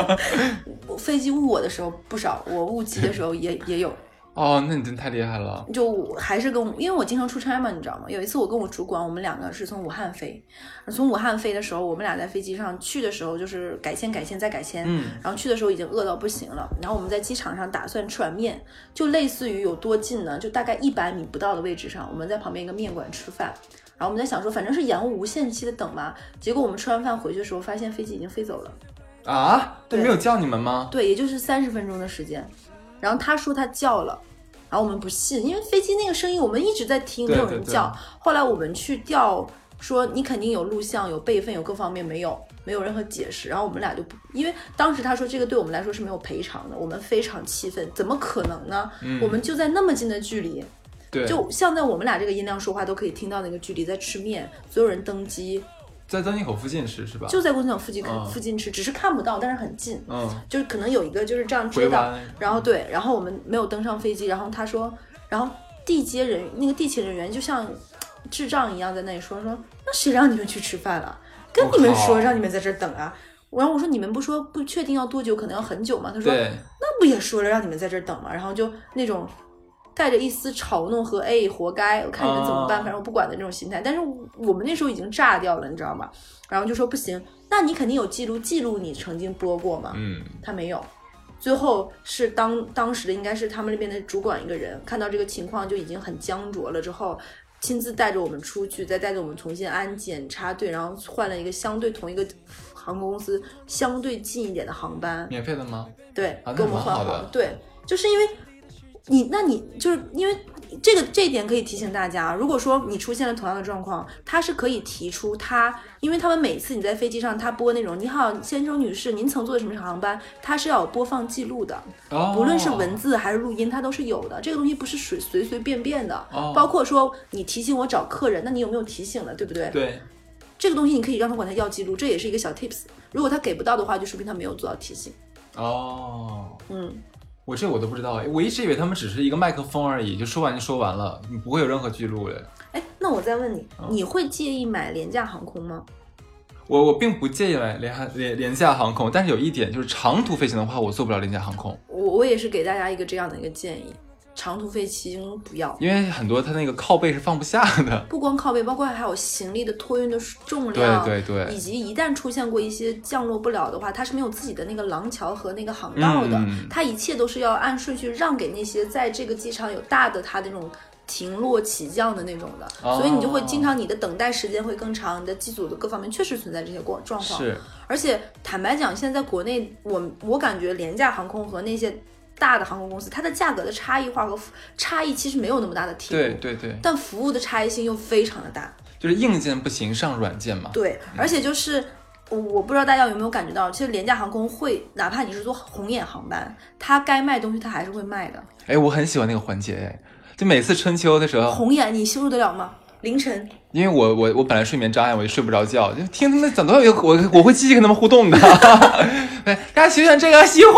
[0.88, 3.94] 我飞机误我的时候不少，我误机的时候也也有。
[4.34, 5.64] 哦，那你真太厉害了。
[5.72, 8.06] 就我还是跟我，因为我经常出差嘛，你知道吗？
[8.08, 10.44] 有一次我跟我主管，我们两个是从武汉飞，
[10.88, 18.60] 从武汉飞的时候，我们俩在飞机上去的时候就是改签、改签再改签，嗯，然后去的时候已经饿到不行了，然后我们在机场上打算吃碗面，
[18.92, 20.36] 就类似于有多近呢？
[20.36, 23.54] 就大概一百米不到的位置上，我们在旁边一个面馆吃饭，
[23.96, 26.12] 然后我们在想说，反正是延误无限期的等嘛。
[26.40, 28.72] 结果我们吃完饭回去的时候，发现飞机已经飞走了，
[29.24, 30.88] 啊，对没有叫你们吗？
[30.90, 32.44] 对，也就是三十分钟的时间。
[33.04, 34.18] 然后他说他叫了，
[34.70, 37.94] 然后我们不信，因为飞机那个声音我们一直在听，没对对对有人叫。
[38.18, 39.46] 后来我们去调，
[39.78, 43.50] 说你肯定有录像、有备份、有各方面没有，没有任何解释。
[43.50, 48.90] 然后我们俩就不，因为当时他说这个对我们来说是没有赔偿的，我们非常气愤，怎么可能呢？
[49.02, 50.64] 嗯我们就在那么近的距离，
[51.10, 55.62] 对，就像在我们俩这个音量说话都可以听到那个距离，在吃面，所有人登机，
[56.06, 57.26] 在登机口附近吃是吧？
[57.28, 60.02] 就在公交附近、嗯附近吃，只是看不到，但是很近。
[60.08, 64.92] 嗯，就是可能有一个就是这样知道，然后对，然后我们没有登上飞机，然后他说，
[65.28, 65.52] 然后
[65.84, 67.66] 地接人那个地勤人员就像
[68.30, 71.18] 智障一样在那里说说，那谁让你们去吃饭了？
[71.52, 73.14] 跟你们说让你们在这儿等啊。
[73.50, 76.10] 然后我说你们不说不确定要多久，可能要很久吗？
[76.12, 78.32] 他说，那不也说了让你们在这儿等吗？
[78.32, 79.28] 然后就那种
[79.94, 83.80] 带着一丝嘲弄和哎活该，我看你们怎么办，哦反正我不管的那种心态。
[83.80, 84.00] 但是
[84.36, 86.10] 我们那时候已经炸掉了，你知道吗？
[86.48, 89.92] 然后就说不行，那你肯定有记录，记录你曾经播过吗？
[89.94, 90.84] 嗯，他没有。
[91.40, 97.18] 最后是当当时的应该是他们那边的主管一个人看到这个情况就已经很僵着了，之后
[97.60, 102.26] 亲自带着我们出去，再带着我们重新安检插队，然后换了一个相对同一个
[102.72, 105.86] 航空公司相对近一点的航班，免费的吗？
[106.14, 107.24] 对，跟我们换蛮好的好。
[107.30, 108.28] 对，就是因为
[109.08, 110.34] 你，那你就是因为
[110.82, 121.78] 这个这一点可以提醒大家，如果说你出现了同样的状况，他是可以提出他，因为他们每次你在飞机上他播那种“你好，先生女士，您曾坐的什么航班”，他是要有播放记录的，
[122.08, 124.40] 哦，不论是文字还是录音，它都是有的。
[124.40, 129.68] 这个东西不是随随随便便的，哦包括说你提醒我找客人，那你有没有提醒的，对不对？
[129.70, 130.00] 对，
[130.58, 132.84] 这个东西你可以让他管他要记录，这也是一个小 tips。
[133.12, 135.12] 如果他给不到的话，就说明他没有做到提醒。
[135.56, 137.02] 哦，嗯。
[137.44, 142.42] 我这我都不知道，我一直以为他们只是一个麦克风而已，就说完就说完了，你不会有任何记录的。
[142.72, 145.84] 哎，那我再问你，嗯你会介意买廉价航空吗？
[146.66, 153.92] 我我并不介意买廉航廉廉价航空，但是有一点就是长途飞行的话，我做不了廉价航空，我我也是给大家一个这样的一个建议，
[154.34, 158.04] 长途飞行不要，因为很多它那个靠背是放不下的。
[158.08, 170.70] 不光靠背，包括还有行李的托运的重量，对对对以及一旦出现过一些降落不了的话，它是没有自己的那个廊桥和那个航道的，嗯它一切都是要按顺序让给那些在这个机场有大的它那种。
[171.06, 177.38] 停落起降的那种的，哦所以你就会经常你的等待时间会更长，你的机组的各方面确实存在这些过状况。
[177.38, 181.94] 是，而且坦白讲，现在在国内，我我感觉廉价航空和那些
[182.38, 184.38] 大的航空公司，它的价格的差异化和
[184.76, 188.72] 差异其实没有那么大的体对对对，但服务的差异性又非常的大。
[188.98, 190.70] 就是硬件不行，上软件嘛。
[190.72, 191.84] 对，而且就是
[192.30, 198.42] 我我不知道大家有没有感觉到，其实廉价航空会，哪怕你是坐红眼航班，它该卖东西它还是会卖的。
[198.66, 200.00] 哎，我很喜欢那个环节，哎，
[200.36, 202.70] 就每次春秋的时候，红眼你修得了吗？
[203.02, 208.38] 凌晨因为我我我本来睡眠障碍，我就睡不着觉，就听他们讲都有我我会积极跟他们互动的。
[209.44, 210.72] 对，大家喜欢这个，喜欢。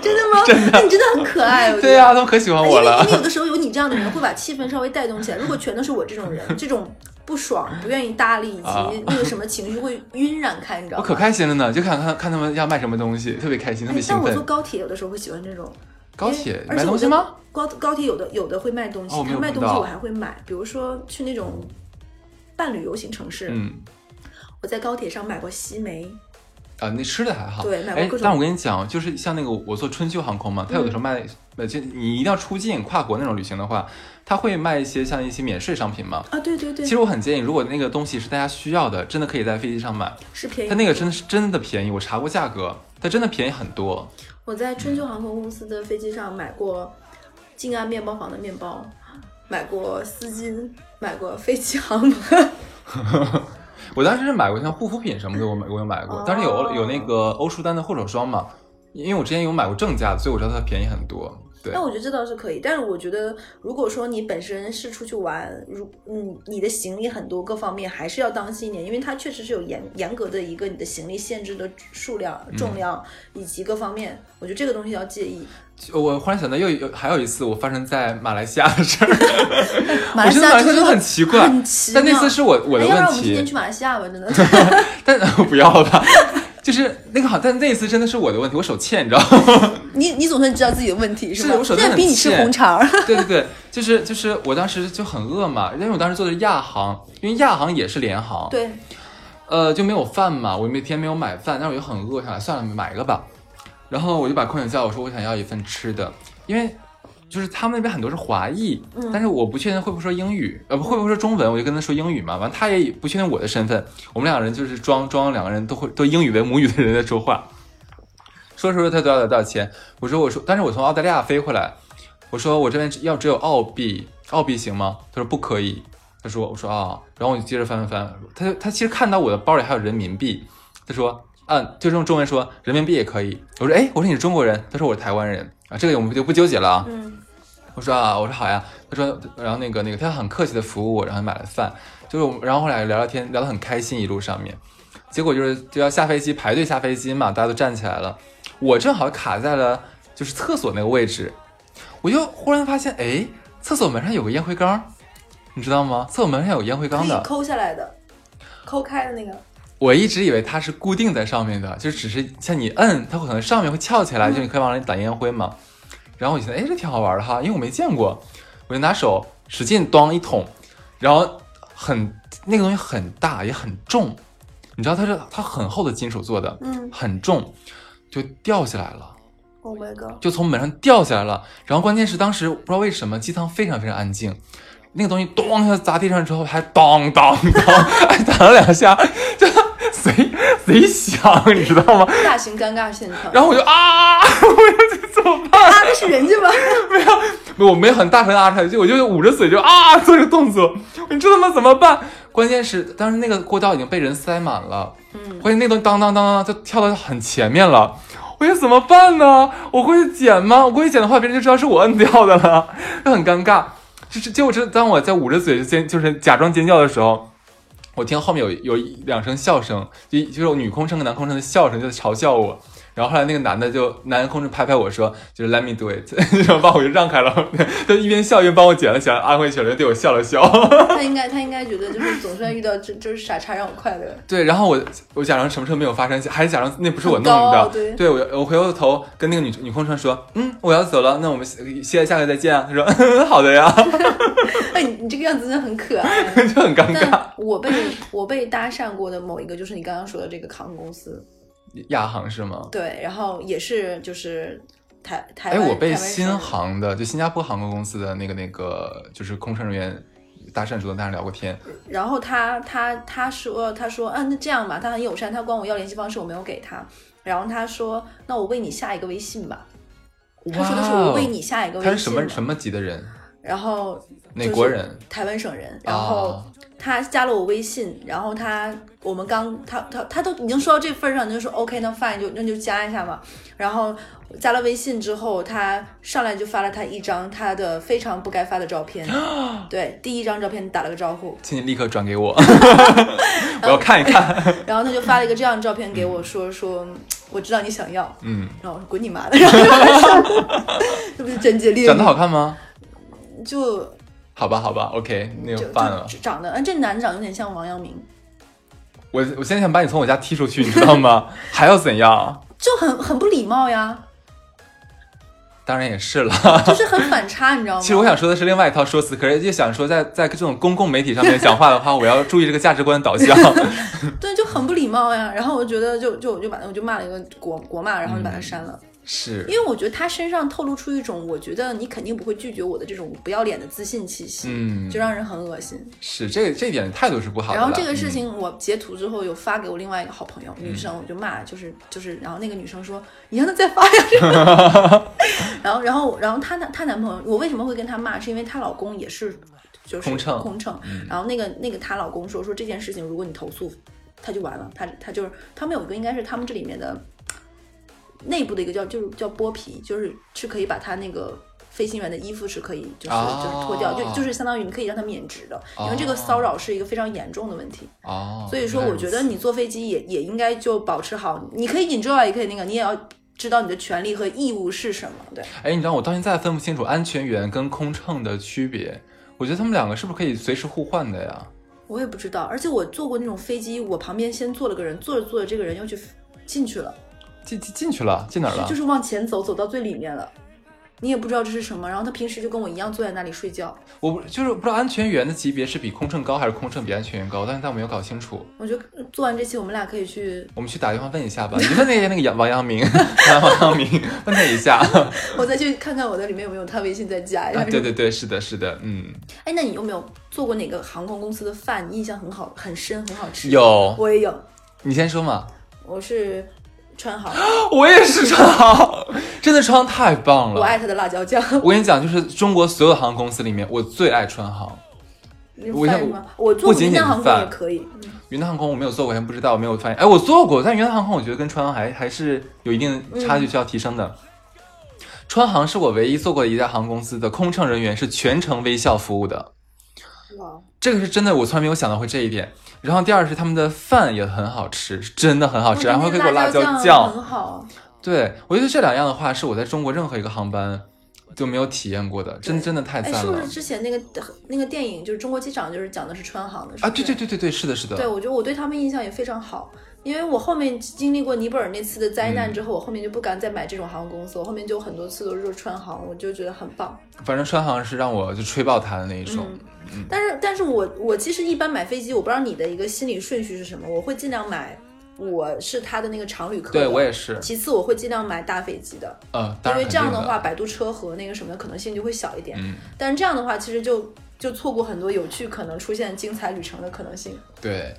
[0.00, 0.42] 真的吗？
[0.46, 1.72] 真的，那你真的很可爱。
[1.80, 3.16] 对呀、他们可喜欢我了因为因为。
[3.18, 5.38] 有的时候有你这样的人，会把气氛稍微带动起来。
[5.38, 6.94] 如果全都是我这种人，这种
[7.24, 11.02] 不爽、不愿意搭理以啊及那个什么情绪会晕染开，你知道吗？
[11.02, 14.42] 我可开心了呢，就看看看他们要卖什么东西，特别开心，特别哎，兴奋但我坐。
[14.44, 15.70] 高铁有的时候会喜欢这种，
[16.16, 17.34] 高铁买东西吗？？
[17.50, 21.66] 高高铁有的有的会卖东西，他卖东西我还会买，比如说去那种
[22.54, 23.72] 半旅游型城市，嗯。
[24.62, 26.10] 我在高铁上买过西梅，
[26.84, 27.62] 啊，那吃的还好。
[27.62, 31.24] 对买过但我跟你讲，就是像那个我坐春秋航空嘛，它有的时候卖，
[31.56, 33.86] 呃，就你一定要出境跨国那种旅行的话，
[34.24, 36.24] 它会卖一些像一些免税商品嘛。
[36.30, 40.12] 啊，对对对，其实我很建议，如果那个东西是大家需要的，真的可以在飞机上买。
[40.32, 44.06] 是便宜它那个真的是真的便宜，我查过价格，它真的便宜很多。
[44.44, 46.92] 我在春秋航空公司的飞机上买过
[47.56, 48.84] 静安面包房的面包，
[49.48, 50.68] 买过丝巾，
[50.98, 52.50] 买过飞机航班。
[53.94, 58.46] 我当时是买过像护肤品什么的，我我有买过，但是有有那个欧舒丹的护手霜嘛，
[58.92, 61.32] 因为我之前有买过正价的，所以我知道它便宜很多。
[61.64, 73.02] 对那，我觉得这倒是可以，但是我觉得，如果说你本身是出去玩，如嗯，你的行李很多，各方面还是要当心一点，因为它确实是有严严格的一个你的行李限制的数量、嗯重量、
[73.32, 75.46] 以及各方面，我觉得这个东西要介意。
[75.92, 79.10] 我忽然想到又有还有一次我发生在马来西亚的事儿，
[80.14, 84.32] 马来西亚真的很奇怪，很奇但那妙次是我我的哎要不然我们今天，去马来西亚吧，真的。
[85.04, 86.04] 但 不要了吧。
[86.64, 89.72] 就是那个好，但那一次真的是我的问题，我手欠，你知道吗？
[89.92, 91.56] 你你总算知道自己的问题是吗？
[91.58, 92.80] 我手真的很那比你吃欠红肠。
[93.06, 98.70] 对对对，就是就是我当时就很饿嘛，因为我当时做的是亚航，因为亚航也是联航，对，
[99.46, 103.22] 呃，就没有饭嘛，我每天没有买饭，但是我就很饿，想来算了，买一个吧。
[103.90, 106.10] 然后我就把空姐叫，我说我想要一份吃的，
[106.46, 106.74] 因为
[107.34, 112.36] 就是他们那边很多是华裔，嗯但是我不确定会不会说英语，呃，会不会说中文，我就跟他说英语嘛。
[112.36, 117.48] 完，他也不确定我的身份，我们两个人就是装装两个人都会都英语为母语的人在说话。
[118.56, 119.68] 说着说着，他多少多少钱？
[119.98, 121.74] 我说我说，但是我从澳大利亚飞回来，
[122.30, 124.98] 我说我这边要只有澳币，澳币行吗？
[125.12, 125.82] 他说不可以。
[126.22, 130.44] 他说我说啊，然后我就接着翻翻翻，他就他其实看到我的包里还有人民币，
[130.86, 133.42] 他说嗯，就用中文说人民币也可以。
[133.60, 136.86] 我说哎，我说你是中国人，他说我是台湾人啊，这个我们就不纠结了啊。
[136.88, 137.18] 嗯，
[137.74, 138.62] 我说啊，我说好呀。
[138.90, 141.72] 他说，然后那个那个，他很客气的服务我，然后买了饭，
[142.08, 144.56] 就是然后我俩聊聊天，聊得很开心，一路上面。
[145.10, 148.16] 结果就是就要下飞机，排队下飞机嘛，大家都站起来了，
[148.60, 149.80] 我正好卡在了
[150.14, 151.32] 就是厕所那个位置，
[152.02, 153.26] 我就忽然发现，哎，
[153.60, 154.80] 厕所门上有个烟灰缸，
[155.54, 156.06] 你知道吗？
[156.08, 157.94] 厕所门上有烟灰缸的，以抠下来的，
[158.64, 159.36] 抠开的那个。
[159.78, 165.54] 我一直以为它是固定在上面的，就只是像你摁，它会可能上面会翘起来，就你可以往里打烟灰嘛。
[166.18, 168.22] 然后我觉得，哎，这挺好玩的哈，因为我没见过，
[168.68, 170.44] 我就拿手使劲咣一捅，
[170.98, 171.40] 然后
[171.74, 174.14] 很那个东西很大也很重，
[174.76, 177.52] 你知道它是它很厚的金属做的，嗯很重，
[178.10, 179.10] 就掉下来了。
[179.62, 180.20] ，Oh my god！
[180.20, 181.42] 就从门上掉下来了。
[181.64, 184.38] 然后关键是当时不知道为什么机舱非常非常安静，
[184.92, 189.02] 那个东西咚一下砸地上之后还当当当，还打了两下，就
[190.66, 192.06] 贼贼响，你知道吗？
[192.24, 193.18] 大型尴尬现场。
[193.32, 195.62] 然后我就啊， 我就怎么办？
[195.70, 196.48] 啊，那是人家吗？
[196.90, 197.70] 没有？
[197.70, 200.74] 我没有很大声的啊出来，就我就捂着嘴就啊做这个动作，
[201.10, 201.50] 你知道吗？
[201.50, 201.98] 怎么办？
[202.32, 207.94] 关键是当时那个过道已经被人塞满了，嗯，关键那东西当当当当就跳到很前面了，
[208.40, 209.48] 我要怎么办呢？
[209.70, 210.64] 我过去捡吗？
[210.66, 212.66] 我过去捡的话，别人就知道是我摁掉的了，
[213.04, 213.62] 就很尴尬。
[214.10, 217.30] 就是结果这当我在捂着嘴尖，就是假装尖叫的时候，
[217.94, 222.58] 我听后面有有一两声笑声，就就是女空乘跟男空乘的笑声，就在嘲笑我。
[222.94, 226.12] 然后后来那个男的就男空乘拍拍我说，就是 Let me do it，
[226.46, 227.48] 然后把我就让开了，
[227.88, 230.48] 他一边笑一边帮我捡了起来，安慰起来，就对我笑了笑。
[230.88, 234.04] 他应该他应该觉得就是总算遇到这就是傻叉让我快乐。
[234.28, 234.80] 对，然后我
[235.12, 237.68] 我假装什么事没有发生，还是假装那不是我弄的。
[237.72, 241.44] 对对我我回过头跟那个女女空乘说，嗯，我要走了，那我们
[241.82, 242.64] 下下回再见啊。
[242.68, 243.74] 他说嗯好的呀，
[244.72, 246.24] 哎，你你这个样子真的很可爱。
[246.46, 247.20] 就很尴尬。
[247.36, 247.70] 但我被
[248.12, 251.24] 我被搭讪过的某一个就是你刚刚说的这个航空公司，
[251.88, 252.68] 亚航是吗？
[252.70, 254.62] 对，然后也是就是
[255.02, 260.04] 台台哎，我被新航的，就新加坡航空公司的那个那个就是空乘人员
[260.52, 261.58] 搭讪，主动搭讪聊过天。
[261.88, 266.86] 然后他他他说他说啊、那这样吧，他很友善，他管我要联系方式，我没有给他。
[267.22, 269.66] 然后他说那我为你下一个微信吧。
[270.52, 271.90] 他说的是我为你下一个微信吧。
[271.90, 273.02] 他是什么什么级的人？
[273.44, 274.00] 然后
[274.34, 274.98] 哪国人？
[275.08, 275.78] 台湾省人。
[275.84, 276.44] 然后啊
[276.76, 283.20] 他加了我微信，然后他我们刚他他他都已经说到这份儿上，就说 OK，那 fine 就那就加一下嘛。
[283.56, 283.94] 然后
[284.38, 289.08] 加了微信之后，他上来就发了他一张他的非常不该发的照片。
[289.70, 292.34] 对，第一张照片打了个招呼，请你立刻转给我，
[293.62, 294.36] 我要看一看。
[294.66, 296.86] 然后他就发了一个这样的照片给我说说，
[297.30, 298.14] 我知道你想要。
[298.20, 300.78] 嗯，然后我说滚你妈的，然后就把它
[301.16, 301.86] 这不是贞洁烈女？
[301.86, 302.58] 长得好看吗？
[303.44, 303.94] 就
[304.34, 306.06] 好吧，好吧，OK，那就就办了。
[306.22, 307.94] 长得，嗯，这男的长得有点像王阳明，
[309.10, 311.26] 我我现在想把你从我家踢出去，你知道吗？
[311.52, 312.42] 还要怎样？
[312.58, 313.98] 就很很不礼貌呀。
[315.66, 316.34] 当然也是了。
[316.66, 317.80] 就是很反差，你知道吗？
[317.80, 323.34] 其实我想说的是另外一套说辞，可是就想说在在这种公共媒体上面讲话的话，我要注意这个价值观导向。
[324.20, 325.32] 对，就很不礼貌呀。
[325.34, 328.78] 然后我觉得就就我就把我就骂了一个国国骂，然后就把他删了。
[329.04, 329.44] 是。
[329.48, 334.90] 因为我觉得他身上透露出一种，我觉得你肯定不会拒绝我的这种不要脸的自信气息，嗯。
[334.90, 335.78] 就让人很恶心。
[336.00, 337.58] 是，这这一点态度是不好的。
[337.58, 338.10] 然后这个事嗯。
[338.10, 343.92] 情我截图之后有发给我另外一个好朋友，女生，我就骂，就是就是，然后那个女生说你让她再发呀，
[345.62, 349.36] 然后然后然后她男她男朋友，我为什么会跟她骂，是因为她老公也是
[349.84, 353.70] 就是空乘空乘，然后那个那个她老公说说这件事情如果你投诉，
[354.22, 356.98] 他就完了，他他就是他们有一个应该是他们这里面的
[358.26, 361.36] 内部的一个叫就是叫剥皮，就是是可以把他那个。
[361.70, 367.88] 飞行员的衣服是可以，就是、哦就是脱掉，就就是相当于你可以让他免职的，因为这个骚扰是一个非常严重的问题。
[368.04, 372.96] 哦，所以说，我觉得你坐飞机也也应该就保持好，你可以 enjoy，也可以那个，你也要
[373.36, 375.16] 知道你的权利和义务是什么。
[375.34, 379.02] 对，哎，你知道我到现在分不清楚安全员跟空乘的区别，
[379.36, 381.44] 我觉得他们两个是不是可以随时互换的呀？
[381.88, 385.98] 我也不知道，而且我坐过那种飞机，我旁边先坐了个人，坐着坐着这个人又去
[386.46, 386.94] 进去了，
[387.44, 388.66] 进进进去了，进哪儿了？
[388.68, 390.28] 就是往前走，走到最里面了。
[391.00, 393.76] 你也不知道这是什么，然后他平时就跟我一样坐在那里睡觉。
[394.00, 398.46] 我不就是不知道安全员的级别是比空乘高还是空乘比安全员高，但是但我没有搞清楚。
[398.56, 398.82] 我觉得
[399.12, 401.58] 做完这期，我们俩可以去，我们去打电话问一下吧。
[401.60, 402.80] 你问那个那个杨王阳明，
[403.42, 403.86] 王阳明
[404.24, 404.80] 问他一下。
[405.36, 407.60] 我再去看看我的里面有没有他微信再加一下。
[407.60, 409.12] 啊，对对对，是的，是的，嗯，
[409.44, 411.86] 哎，那你有没有做过哪个航空公司的饭？
[411.90, 414.32] 你印象很好、很深、很好吃？，有，我也有。
[414.82, 415.46] 你先说嘛。
[415.84, 416.48] 我是
[416.96, 417.32] 川航，
[417.70, 419.06] 我也是川航，
[419.42, 420.60] 真的川航太棒了。
[420.60, 421.42] 我爱它的辣椒酱。
[421.62, 424.78] 我跟你讲，就是中国所有航空公司里面，我最爱川航。
[425.72, 426.24] 我饭吗？
[426.36, 427.86] 我坐不仅仅云南航空也可以。
[428.30, 429.94] 云南航空我没有做过，还不知道，我没有发现。
[429.96, 434.14] 哎，我做过，但云南航空我觉得跟川航还还是有一定差距需要提升的。
[435.28, 439.52] 川航是我唯一做过的一家航空公司的空乘人员是全程微笑服务的，
[440.38, 440.50] 哇，
[440.84, 442.52] 这个是真的，我从来没有想到会这一点。
[442.82, 447.10] 然后第二是他们的饭也很好吃，是真的很好吃，然后会给我辣椒酱。
[447.10, 447.66] 很好。
[448.02, 450.78] 对，我觉得这两样的话是我在中国任何一个航班
[451.34, 453.98] 就没有体验过的，真真的太哎，赞了是不是之前那个
[454.48, 456.76] 那个电影就是《中国机长》，就是讲的是川航的？
[456.76, 456.90] 是啊！
[456.90, 457.96] 对对对对对，是的，是的。
[457.96, 459.72] 对，我觉得我对他们印象也非常好，
[460.04, 466.96] 因为我后面经历过尼泊尔那次的灾难之后，我后面就不敢再买这种航空公司，我后面就很多次都是川航，我就觉得很棒。
[467.24, 469.46] 反正川航是让我就吹爆它的那一种。
[469.92, 474.78] 嗯，但是但是我我其实一般买飞机，我不知道你的一个心理顺序是什么，我会尽量买
[475.16, 482.58] 我是他的那个常旅客，对我也是，其次我会尽量买大飞机的，呃，因为这样的话，摆渡车和那个什么的可能性就会小一点。
[482.60, 487.38] 嗯，但是这样的话，其实就就错过很多有趣可能出现精彩旅程的可能性。
[487.60, 487.94] 对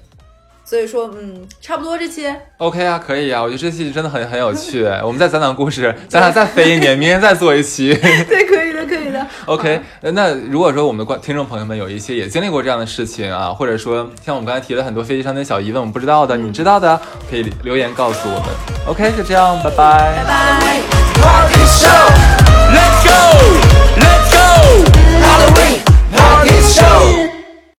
[0.68, 4.84] 所以说，嗯，差不多这期 OK 啊，可以啊，我觉得这期真的很很有趣。
[5.06, 7.94] 我们再攒攒故事，咱俩再飞一年，明天再做一期，
[8.28, 9.26] 对，可以的，可以的。
[9.46, 17.00] OK，、那如果说我们的观听众朋友们有一些也经历过这样的事情啊，或者说像我们刚才提了很多飞机上的小疑问，我们不知道的，你知道的，
[17.30, 18.44] 可以留言告诉我们。
[18.88, 20.82] OK，就这样，拜拜，拜拜。
[25.22, 27.25] Halloween party show.